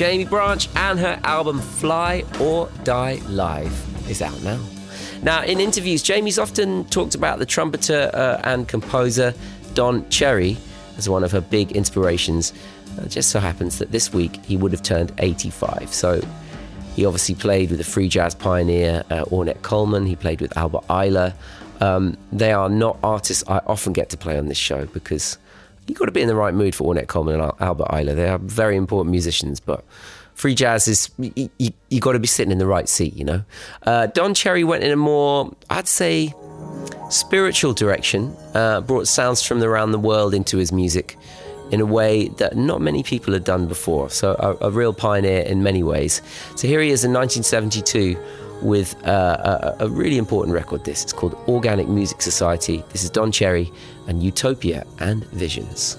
Jaimie 0.02 0.28
Branch 0.28 0.68
and 0.74 0.98
her 0.98 1.20
album 1.22 1.60
Fly 1.60 2.24
or 2.40 2.68
Die 2.82 3.20
Live 3.28 4.10
is 4.10 4.20
out 4.20 4.42
now. 4.42 4.60
Now, 5.22 5.44
in 5.44 5.60
interviews, 5.60 6.02
Jaimie's 6.02 6.40
often 6.40 6.86
talked 6.86 7.14
about 7.14 7.38
the 7.38 7.46
trumpeter 7.46 8.10
uh, 8.12 8.40
and 8.42 8.66
composer 8.66 9.32
Don 9.74 10.08
Cherry 10.10 10.56
as 10.98 11.08
one 11.08 11.22
of 11.22 11.30
her 11.30 11.40
big 11.40 11.70
inspirations. 11.70 12.52
Uh, 12.98 13.02
It 13.02 13.10
just 13.10 13.30
so 13.30 13.38
happens 13.38 13.78
that 13.78 13.92
this 13.92 14.12
week 14.12 14.44
he 14.44 14.56
would 14.56 14.72
have 14.72 14.82
turned 14.82 15.12
85. 15.18 15.94
So 15.94 16.20
he 16.96 17.06
obviously 17.06 17.36
played 17.36 17.70
with 17.70 17.78
the 17.78 17.84
free 17.84 18.08
jazz 18.08 18.34
pioneer 18.34 19.04
uh, 19.08 19.26
Ornette 19.26 19.62
Coleman. 19.62 20.04
He 20.06 20.16
played 20.16 20.40
with 20.40 20.56
Albert 20.56 20.84
Ayler. 20.88 21.32
Um, 21.80 22.16
they 22.32 22.50
are 22.50 22.68
not 22.68 22.98
artists 23.04 23.44
I 23.46 23.58
often 23.68 23.92
get 23.92 24.10
to 24.10 24.16
play 24.16 24.36
on 24.36 24.46
this 24.48 24.58
show 24.58 24.84
because 24.86 25.38
you've 25.86 25.98
got 25.98 26.06
to 26.06 26.12
be 26.12 26.22
in 26.22 26.28
the 26.28 26.36
right 26.36 26.54
mood 26.54 26.74
for 26.74 26.92
Ornette 26.94 27.08
Coleman 27.08 27.40
and 27.40 27.52
Albert 27.60 27.88
Ayler. 27.88 28.14
They 28.14 28.28
are 28.28 28.38
very 28.38 28.76
important 28.76 29.10
musicians, 29.10 29.60
but 29.60 29.84
free 30.34 30.54
jazz 30.54 30.88
is 30.88 31.10
you, 31.18 31.50
you, 31.58 31.70
you 31.90 32.00
got 32.00 32.12
to 32.12 32.18
be 32.18 32.26
sitting 32.26 32.52
in 32.52 32.58
the 32.58 32.66
right 32.66 32.88
seat, 32.88 33.14
you 33.14 33.24
know. 33.24 33.44
Uh, 33.82 34.06
Don 34.06 34.34
Cherry 34.34 34.64
went 34.64 34.84
in 34.84 34.90
a 34.90 34.96
more, 34.96 35.54
I'd 35.70 35.88
say, 35.88 36.34
spiritual 37.10 37.72
direction. 37.72 38.34
Uh, 38.54 38.80
brought 38.80 39.08
sounds 39.08 39.42
from 39.42 39.62
around 39.62 39.92
the 39.92 39.98
world 39.98 40.34
into 40.34 40.56
his 40.56 40.72
music 40.72 41.16
in 41.70 41.80
a 41.80 41.86
way 41.86 42.28
that 42.28 42.56
not 42.56 42.80
many 42.80 43.02
people 43.02 43.32
had 43.32 43.44
done 43.44 43.66
before. 43.66 44.10
So 44.10 44.36
a, 44.38 44.66
a 44.66 44.70
real 44.70 44.92
pioneer 44.92 45.40
in 45.40 45.62
many 45.62 45.82
ways. 45.82 46.20
So 46.56 46.68
here 46.68 46.80
he 46.80 46.90
is 46.90 47.04
in 47.04 47.12
1972 47.12 48.18
with 48.62 48.94
uh, 49.06 49.74
a, 49.80 49.86
a 49.86 49.88
really 49.88 50.18
important 50.18 50.54
record. 50.54 50.84
This 50.84 51.02
it's 51.02 51.12
called 51.12 51.34
Organic 51.48 51.88
Music 51.88 52.22
Society. 52.22 52.84
This 52.90 53.02
is 53.02 53.10
Don 53.10 53.32
Cherry 53.32 53.72
and 54.06 54.22
Utopia 54.22 54.86
and 54.98 55.24
Visions. 55.26 55.96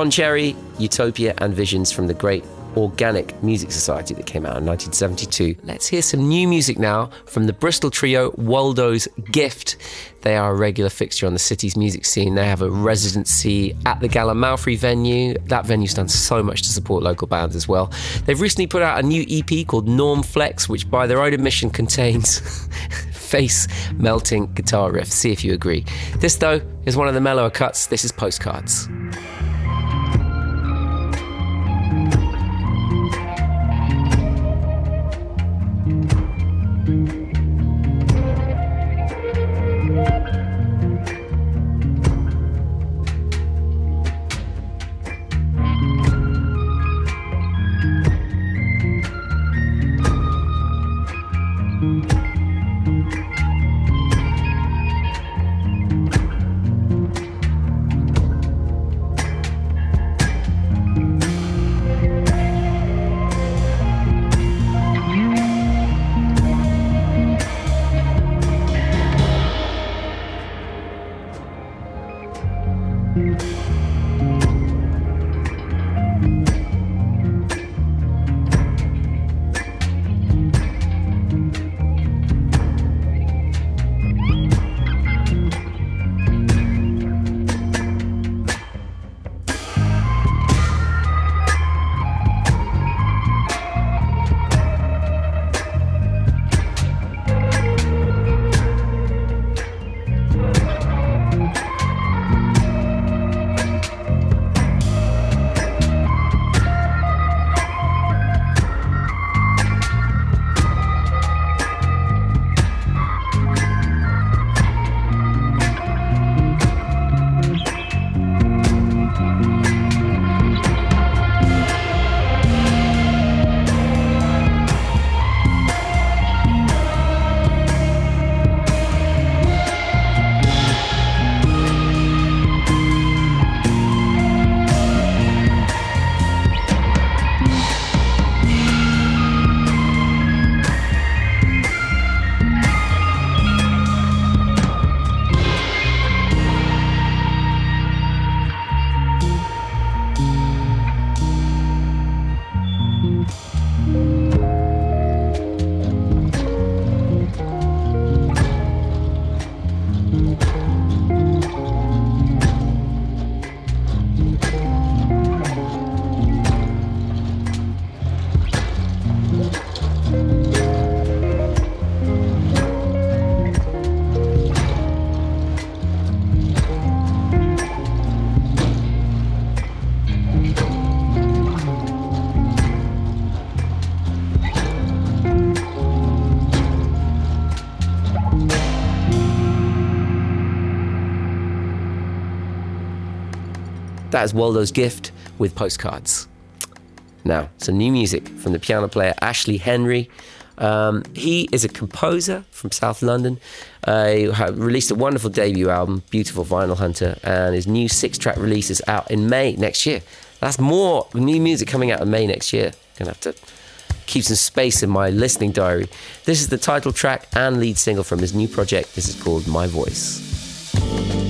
Don 0.00 0.10
Cherry, 0.10 0.56
Utopia, 0.78 1.34
and 1.36 1.52
Visions 1.52 1.92
from 1.92 2.06
the 2.06 2.14
great 2.14 2.42
Organic 2.74 3.42
Music 3.42 3.70
Society 3.70 4.14
that 4.14 4.24
came 4.24 4.46
out 4.46 4.56
in 4.56 4.64
1972. 4.64 5.56
Let's 5.62 5.86
hear 5.86 6.00
some 6.00 6.26
new 6.26 6.48
music 6.48 6.78
now 6.78 7.10
from 7.26 7.44
the 7.44 7.52
Bristol 7.52 7.90
trio 7.90 8.30
Waldo's 8.38 9.08
Gift. 9.30 9.76
They 10.22 10.38
are 10.38 10.52
a 10.52 10.54
regular 10.54 10.88
fixture 10.88 11.26
on 11.26 11.34
the 11.34 11.38
city's 11.38 11.76
music 11.76 12.06
scene. 12.06 12.34
They 12.34 12.46
have 12.46 12.62
a 12.62 12.70
residency 12.70 13.76
at 13.84 14.00
the 14.00 14.08
Gallimaufry 14.08 14.78
venue. 14.78 15.34
That 15.48 15.66
venue's 15.66 15.92
done 15.92 16.08
so 16.08 16.42
much 16.42 16.62
to 16.62 16.68
support 16.70 17.02
local 17.02 17.28
bands 17.28 17.54
as 17.54 17.68
well. 17.68 17.92
They've 18.24 18.40
recently 18.40 18.68
put 18.68 18.80
out 18.80 19.04
a 19.04 19.06
new 19.06 19.26
EP 19.28 19.66
called 19.66 19.86
Norm 19.86 20.22
Flex, 20.22 20.66
which 20.66 20.90
by 20.90 21.08
their 21.08 21.20
own 21.20 21.34
admission 21.34 21.68
contains 21.68 22.38
face 23.12 23.68
melting 23.92 24.50
guitar 24.54 24.90
riffs. 24.90 25.12
See 25.12 25.30
if 25.30 25.44
you 25.44 25.52
agree. 25.52 25.84
This, 26.20 26.36
though, 26.36 26.62
is 26.86 26.96
one 26.96 27.06
of 27.06 27.12
the 27.12 27.20
mellower 27.20 27.50
cuts. 27.50 27.88
This 27.88 28.02
is 28.02 28.12
Postcards. 28.12 28.88
That 194.20 194.26
is 194.26 194.34
Waldo's 194.34 194.70
gift 194.70 195.12
with 195.38 195.54
postcards. 195.54 196.28
Now, 197.24 197.48
some 197.56 197.78
new 197.78 197.90
music 197.90 198.28
from 198.28 198.52
the 198.52 198.58
piano 198.58 198.86
player 198.86 199.14
Ashley 199.22 199.56
Henry. 199.56 200.10
Um, 200.58 201.04
he 201.14 201.48
is 201.52 201.64
a 201.64 201.70
composer 201.70 202.44
from 202.50 202.70
South 202.70 203.00
London. 203.00 203.40
Uh, 203.82 204.52
released 204.52 204.90
a 204.90 204.94
wonderful 204.94 205.30
debut 205.30 205.70
album, 205.70 206.02
Beautiful 206.10 206.44
Vinyl 206.44 206.76
Hunter, 206.76 207.18
and 207.22 207.54
his 207.54 207.66
new 207.66 207.88
six 207.88 208.18
track 208.18 208.36
release 208.36 208.68
is 208.68 208.82
out 208.86 209.10
in 209.10 209.30
May 209.30 209.56
next 209.56 209.86
year. 209.86 210.02
That's 210.40 210.58
more 210.58 211.08
new 211.14 211.40
music 211.40 211.66
coming 211.66 211.90
out 211.90 212.02
in 212.02 212.10
May 212.10 212.26
next 212.26 212.52
year. 212.52 212.72
Gonna 212.98 213.12
have 213.12 213.20
to 213.20 213.34
keep 214.04 214.24
some 214.24 214.36
space 214.36 214.82
in 214.82 214.90
my 214.90 215.08
listening 215.08 215.52
diary. 215.52 215.88
This 216.26 216.42
is 216.42 216.50
the 216.50 216.58
title 216.58 216.92
track 216.92 217.26
and 217.32 217.58
lead 217.58 217.78
single 217.78 218.04
from 218.04 218.18
his 218.18 218.34
new 218.34 218.48
project. 218.48 218.94
This 218.96 219.08
is 219.08 219.18
called 219.22 219.48
My 219.48 219.66
Voice. 219.66 221.29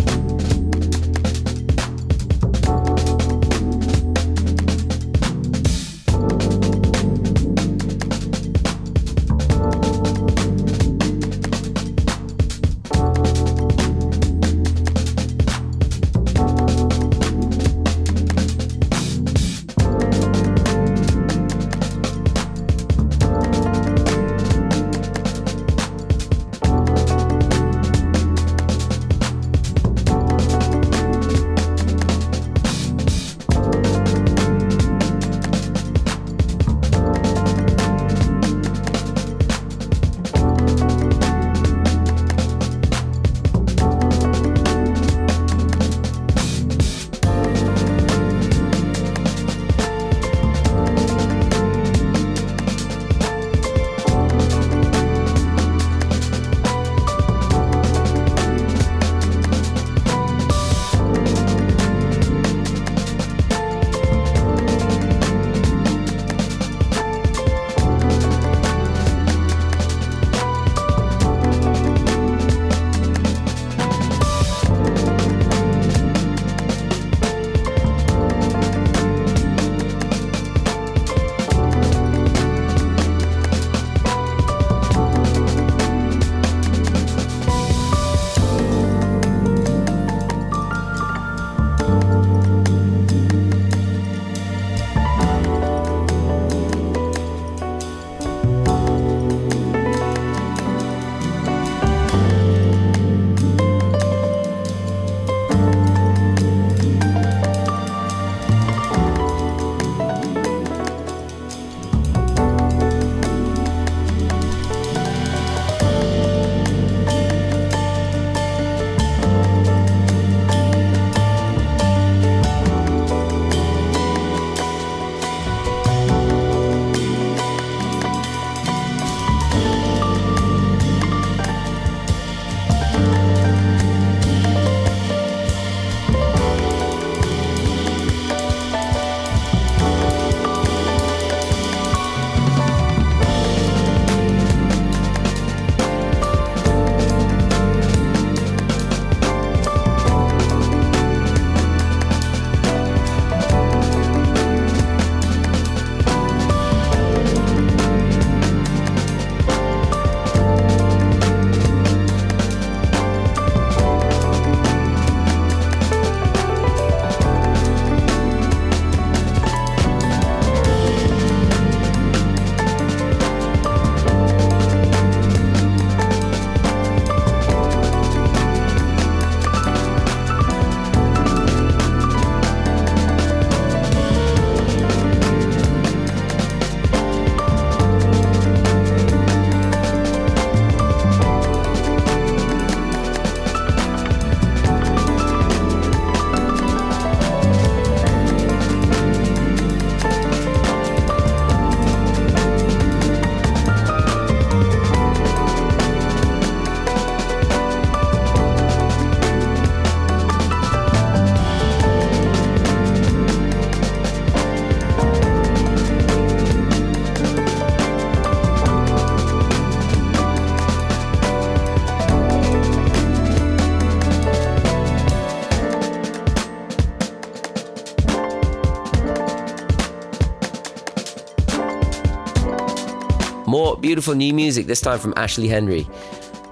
Beautiful 233.81 234.13
new 234.13 234.33
music, 234.33 234.67
this 234.67 234.79
time 234.79 234.99
from 234.99 235.13
Ashley 235.17 235.47
Henry. 235.47 235.87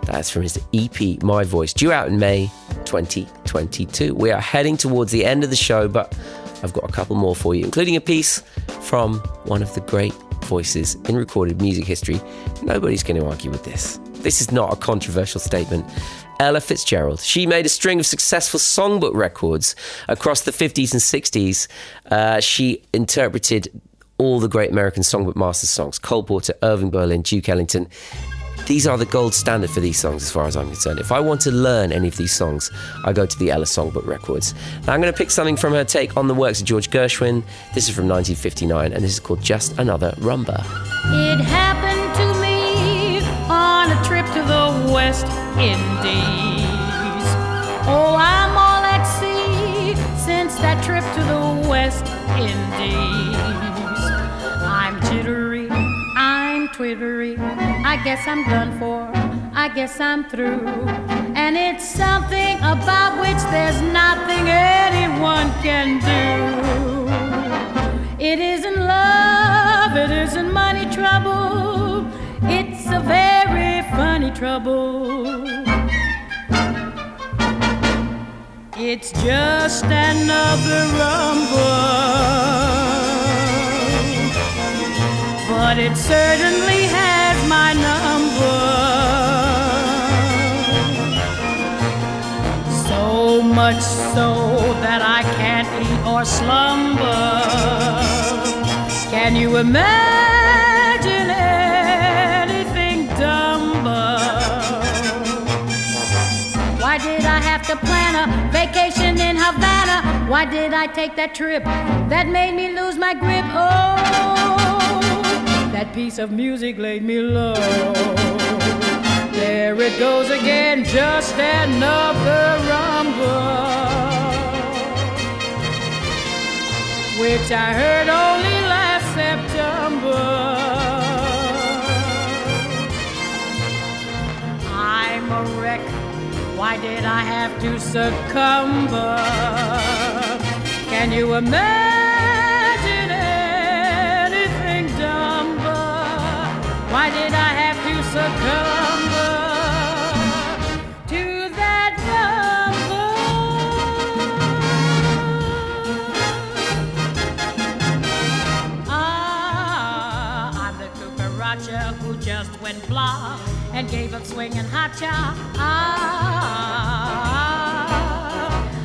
That's 0.03 0.29
from 0.29 0.41
his 0.41 0.59
EP, 0.73 1.21
My 1.21 1.43
Voice, 1.43 1.73
due 1.73 1.91
out 1.91 2.07
in 2.07 2.17
May 2.17 2.49
2022. 2.85 4.15
We 4.15 4.31
are 4.31 4.41
heading 4.41 4.75
towards 4.75 5.11
the 5.11 5.23
end 5.23 5.43
of 5.43 5.51
the 5.51 5.55
show, 5.55 5.87
but 5.87 6.17
I've 6.63 6.73
got 6.73 6.89
a 6.89 6.91
couple 6.91 7.15
more 7.15 7.35
for 7.35 7.53
you, 7.53 7.63
including 7.63 7.95
a 7.95 8.01
piece 8.01 8.39
from 8.81 9.19
one 9.45 9.61
of 9.61 9.73
the 9.75 9.81
great 9.81 10.13
voices 10.45 10.95
in 11.07 11.15
recorded 11.15 11.61
music 11.61 11.85
history. 11.85 12.19
Nobody's 12.63 13.03
going 13.03 13.19
to 13.19 13.27
argue 13.27 13.51
with 13.51 13.63
this. 13.63 13.99
This 14.13 14.41
is 14.41 14.51
not 14.51 14.73
a 14.73 14.75
controversial 14.75 15.39
statement. 15.39 15.85
Ella 16.39 16.61
Fitzgerald. 16.61 17.19
She 17.19 17.45
made 17.45 17.65
a 17.65 17.69
string 17.69 17.99
of 17.99 18.05
successful 18.05 18.59
songbook 18.59 19.13
records 19.13 19.75
across 20.07 20.41
the 20.41 20.51
50s 20.51 20.93
and 20.93 21.01
60s. 21.01 21.67
Uh, 22.09 22.39
she 22.39 22.81
interpreted 22.93 23.69
all 24.19 24.39
the 24.39 24.47
great 24.47 24.69
American 24.69 25.01
Songbook 25.01 25.35
Masters 25.35 25.71
songs 25.71 25.97
Cole 25.97 26.23
Porter, 26.23 26.53
Irving 26.61 26.91
Berlin, 26.91 27.23
Duke 27.23 27.49
Ellington. 27.49 27.87
These 28.67 28.85
are 28.85 28.99
the 28.99 29.05
gold 29.05 29.33
standard 29.33 29.71
for 29.71 29.79
these 29.79 29.97
songs, 29.97 30.21
as 30.21 30.29
far 30.29 30.45
as 30.45 30.55
I'm 30.55 30.67
concerned. 30.67 30.99
If 30.99 31.11
I 31.11 31.19
want 31.19 31.41
to 31.41 31.51
learn 31.51 31.91
any 31.91 32.07
of 32.07 32.17
these 32.17 32.31
songs, 32.31 32.69
I 33.03 33.13
go 33.13 33.25
to 33.25 33.39
the 33.39 33.49
Ella 33.49 33.65
Songbook 33.65 34.05
Records. 34.05 34.53
Now, 34.85 34.93
I'm 34.93 35.01
going 35.01 35.11
to 35.11 35.17
pick 35.17 35.31
something 35.31 35.57
from 35.57 35.73
her 35.73 35.83
take 35.83 36.15
on 36.15 36.27
the 36.27 36.35
works 36.35 36.59
of 36.61 36.67
George 36.67 36.91
Gershwin. 36.91 37.43
This 37.73 37.89
is 37.89 37.95
from 37.95 38.07
1959, 38.07 38.93
and 38.93 39.03
this 39.03 39.13
is 39.13 39.19
called 39.19 39.41
Just 39.41 39.79
Another 39.79 40.13
Rhumba. 40.17 40.59
It 41.05 41.39
happened 41.39 42.13
to 42.17 42.39
me 42.39 43.21
on 43.49 43.89
a 43.89 44.03
trip 44.03 44.27
to 44.27 44.43
the 44.43 44.93
West 44.93 45.25
Indies. 45.57 46.59
Oh, 47.87 48.15
I'm 48.15 48.55
all 48.55 48.83
at 48.83 49.03
sea 49.03 49.95
since 50.23 50.53
that 50.57 50.83
trip 50.83 51.03
to 51.15 51.23
the 51.23 51.67
West 51.67 52.05
Indies. 52.37 53.78
Jittery, 55.09 55.67
I'm 56.15 56.67
twittery. 56.69 57.35
I 57.39 57.99
guess 58.03 58.27
I'm 58.27 58.43
done 58.43 58.77
for, 58.77 59.09
I 59.55 59.67
guess 59.73 59.99
I'm 59.99 60.29
through. 60.29 60.67
And 61.33 61.57
it's 61.57 61.83
something 61.83 62.57
about 62.57 63.19
which 63.19 63.41
there's 63.49 63.81
nothing 63.91 64.47
anyone 64.47 65.49
can 65.63 65.99
do. 65.99 66.29
It 68.23 68.37
isn't 68.37 68.75
love, 68.75 69.97
it 69.97 70.11
isn't 70.11 70.53
money 70.53 70.85
trouble. 70.93 72.05
It's 72.43 72.85
a 72.87 72.99
very 72.99 73.81
funny 73.89 74.29
trouble. 74.29 75.43
It's 78.77 79.11
just 79.23 79.85
another 79.85 80.85
rhumba. 80.97 82.78
But 85.69 85.77
it 85.77 85.95
certainly 85.95 86.85
has 86.89 87.37
my 87.47 87.73
number. 87.73 88.59
So 92.87 93.43
much 93.43 93.79
so 94.15 94.29
that 94.81 95.01
I 95.03 95.21
can't 95.37 95.69
eat 95.85 96.01
or 96.07 96.25
slumber. 96.25 97.21
Can 99.11 99.35
you 99.35 99.57
imagine 99.57 101.29
anything 101.29 103.05
dumber? 103.09 104.17
Why 106.81 106.97
did 106.97 107.25
I 107.25 107.39
have 107.41 107.61
to 107.67 107.75
plan 107.75 108.15
a 108.15 108.25
vacation 108.51 109.19
in 109.19 109.35
Havana? 109.35 110.25
Why 110.31 110.45
did 110.45 110.73
I 110.73 110.87
take 110.87 111.15
that 111.17 111.35
trip 111.35 111.63
that 112.09 112.27
made 112.27 112.55
me 112.55 112.73
lose 112.73 112.97
my 112.97 113.13
grip? 113.13 113.45
Oh, 113.49 114.58
that 115.79 115.95
piece 115.95 116.19
of 116.19 116.29
music 116.29 116.77
laid 116.77 117.03
me 117.03 117.19
low. 117.21 117.53
There 119.31 119.81
it 119.81 119.97
goes 119.97 120.29
again, 120.29 120.83
just 120.83 121.35
another 121.35 122.43
rhumba. 122.69 123.37
Which 127.21 127.49
I 127.67 127.69
heard 127.81 128.09
only 128.25 128.57
last 128.75 129.07
September. 129.21 130.25
I'm 134.75 135.31
a 135.31 135.43
wreck. 135.61 135.83
Why 136.57 136.75
did 136.75 137.05
I 137.05 137.21
have 137.21 137.53
to 137.61 137.79
succumb? 137.79 138.89
Can 140.89 141.13
you 141.13 141.35
imagine 141.35 141.88
who 162.09 162.17
just 162.17 162.59
went 162.61 162.87
blah 162.87 163.39
and 163.73 163.89
gave 163.89 164.13
up 164.13 164.25
swinging 164.25 164.65
hot 164.65 164.91
cha. 164.99 165.35
Ah, 165.57 165.99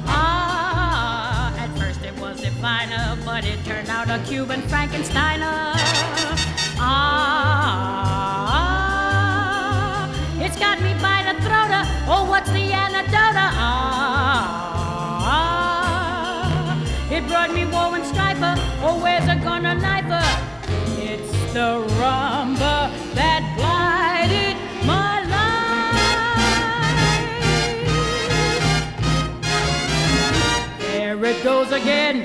ah, 0.06 1.56
at 1.58 1.78
first 1.78 2.02
it 2.02 2.14
was 2.20 2.40
Divina, 2.40 3.18
but 3.24 3.44
it 3.46 3.64
turned 3.64 3.88
out 3.88 4.10
a 4.10 4.18
Cuban 4.28 4.60
Frankensteiner. 4.62 5.63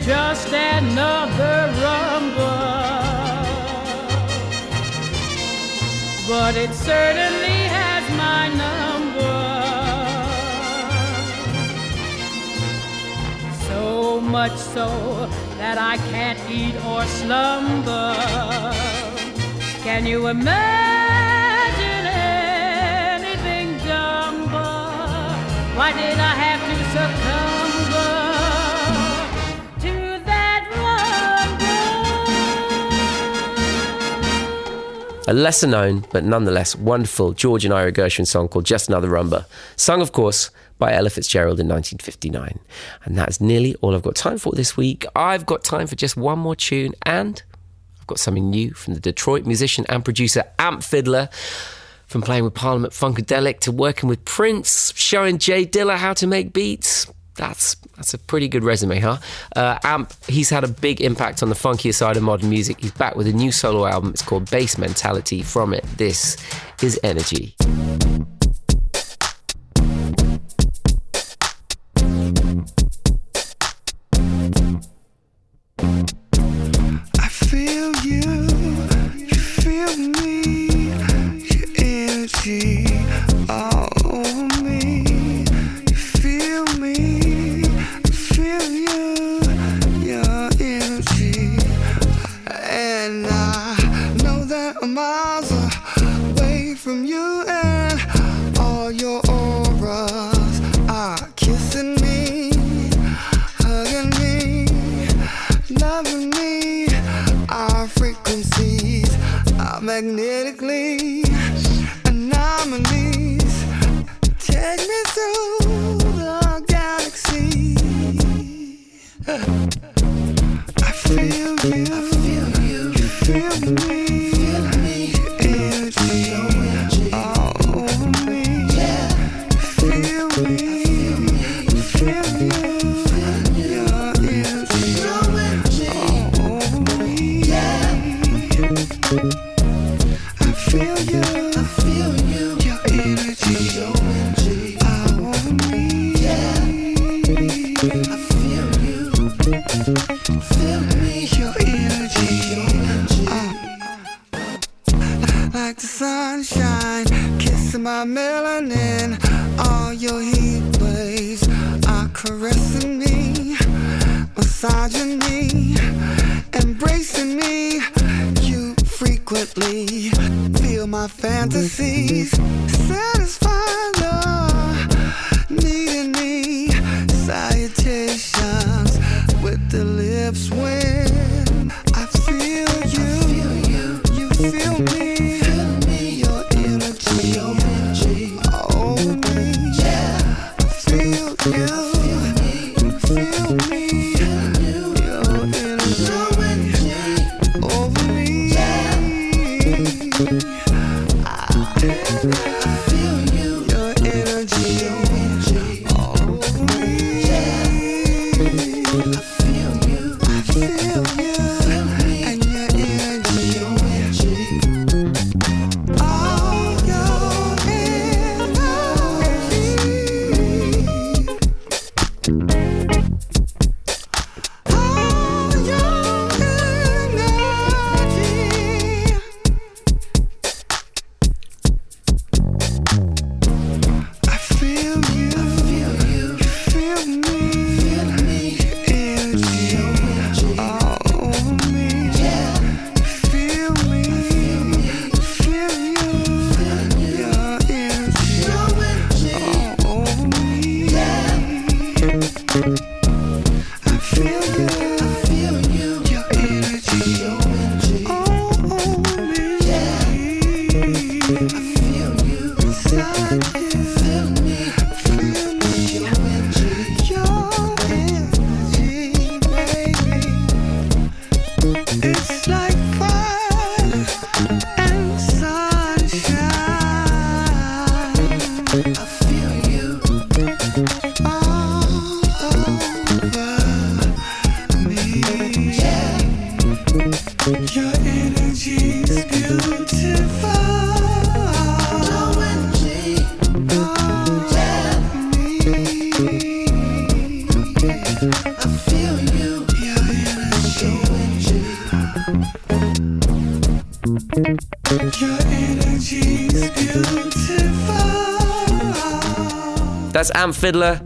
Just 0.10 0.48
another 0.52 1.72
rhumba. 1.82 2.56
But 6.28 6.56
it 6.56 6.74
certainly 6.74 7.60
has 7.78 8.04
my 8.18 8.50
number. 8.64 9.40
So 13.68 14.20
much 14.20 14.58
so 14.58 14.88
that 15.60 15.78
I 15.78 15.98
can't 16.10 16.40
eat 16.50 16.76
or 16.88 17.04
slumber. 17.06 18.16
Can 19.84 20.08
you 20.08 20.26
imagine 20.26 22.06
anything 23.14 23.78
dumber? 23.88 24.74
Why 25.78 25.92
did 25.94 26.18
I 26.18 26.34
have 26.46 26.59
A 35.30 35.34
lesser 35.34 35.68
known, 35.68 36.08
but 36.12 36.24
nonetheless 36.24 36.76
wonderful 36.76 37.34
George 37.34 37.64
and 37.64 37.72
Ira 37.72 37.92
Gershwin 37.92 38.26
song 38.26 38.48
called 38.48 38.66
Just 38.66 38.88
Another 38.90 39.10
Rhumba, 39.10 39.46
sung, 39.76 40.02
of 40.02 40.12
course, 40.12 40.50
by 40.80 40.92
Ella 40.92 41.12
Fitzgerald 41.12 41.60
in 41.60 41.68
1959. 41.68 42.58
And 43.06 43.16
that's 43.16 43.40
nearly 43.40 43.76
all 43.76 43.94
I've 43.94 44.02
got 44.02 44.16
time 44.16 44.40
for 44.40 44.54
this 44.54 44.76
week. 44.76 45.06
I've 45.16 45.46
got 45.46 45.64
time 45.64 45.86
for 45.86 45.96
just 45.96 46.18
one 46.18 46.40
more 46.40 46.56
tune, 46.56 46.96
and 47.04 47.44
I've 48.00 48.08
got 48.08 48.18
something 48.18 48.50
new 48.50 48.74
from 48.74 48.96
the 48.96 49.00
Detroit 49.00 49.46
musician 49.46 49.86
and 49.88 50.04
producer 50.04 50.46
Amp 50.58 50.82
Fiddler. 50.82 51.30
From 52.08 52.24
playing 52.24 52.44
with 52.44 52.56
Parliament 52.56 52.92
Funkadelic 52.92 53.60
to 53.60 53.72
working 53.72 54.10
with 54.10 54.26
Prince, 54.26 54.94
showing 54.96 55.38
J 55.38 55.64
Dilla 55.64 55.96
how 55.96 56.14
to 56.14 56.26
make 56.26 56.54
beats. 56.54 57.06
That's 57.40 57.76
that's 57.96 58.14
a 58.14 58.18
pretty 58.18 58.50
good 58.50 58.66
resume, 58.66 59.00
huh? 59.00 59.18
Uh, 59.56 59.80
Amp, 59.84 60.14
he's 60.28 60.50
had 60.50 60.66
a 60.66 60.68
big 60.68 61.00
impact 61.00 61.42
on 61.42 61.48
the 61.48 61.56
funkier 61.56 61.94
side 61.94 62.18
of 62.18 62.24
modern 62.24 62.50
music. 62.50 62.82
He's 62.82 62.92
back 62.92 63.16
with 63.16 63.28
a 63.28 63.32
new 63.32 63.54
solo 63.54 63.86
album. 63.86 64.10
It's 64.10 64.22
called 64.22 64.52
Bass 64.52 64.78
Mentality. 64.78 65.42
From 65.42 65.74
it, 65.74 65.86
this 65.96 66.36
is 66.84 67.00
Energy. 67.02 67.56
Amp 310.50 310.56
Fiddler, 310.56 311.00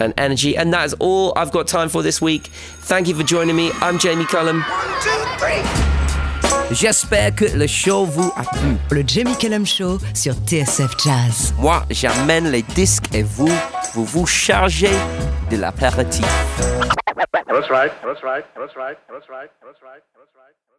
and 0.00 0.14
energy. 0.16 0.56
And 0.56 0.72
that 0.72 0.86
is 0.86 0.94
all 1.00 1.32
I've 1.36 1.50
got 1.50 1.66
time 1.66 1.88
for 1.88 2.02
this 2.02 2.22
week. 2.22 2.46
Thank 2.86 3.08
you 3.08 3.14
for 3.14 3.24
joining 3.24 3.56
me. 3.56 3.72
I'm 3.80 3.98
Jamie 3.98 4.24
Cullum. 4.24 4.62
One, 4.62 5.02
two, 5.02 5.10
three. 5.38 5.62
J'espère 6.70 7.34
que 7.34 7.44
le 7.56 7.66
show 7.66 8.04
vous 8.04 8.32
a 8.36 8.44
plu. 8.44 8.76
Le 8.90 9.02
Jamie 9.06 9.36
Cullum 9.36 9.66
Show 9.66 9.98
sur 10.14 10.34
TSF 10.34 10.96
Jazz. 11.04 11.54
Moi, 11.58 11.82
j'amène 11.90 12.50
les 12.50 12.62
disques 12.62 13.12
et 13.12 13.22
vous, 13.22 13.50
vous 13.94 14.04
vous 14.04 14.26
chargez 14.26 14.96
de 15.50 15.56
l'apéritif. 15.56 16.24
That's 17.48 17.70
right, 17.70 17.92
that's 18.02 18.22
right, 18.22 18.44
that's 18.54 18.76
right, 18.76 18.96
that's 19.10 19.28
right, 19.28 19.50
that's 19.60 19.82
right, 19.82 20.02
that's 20.16 20.34
right. 20.36 20.73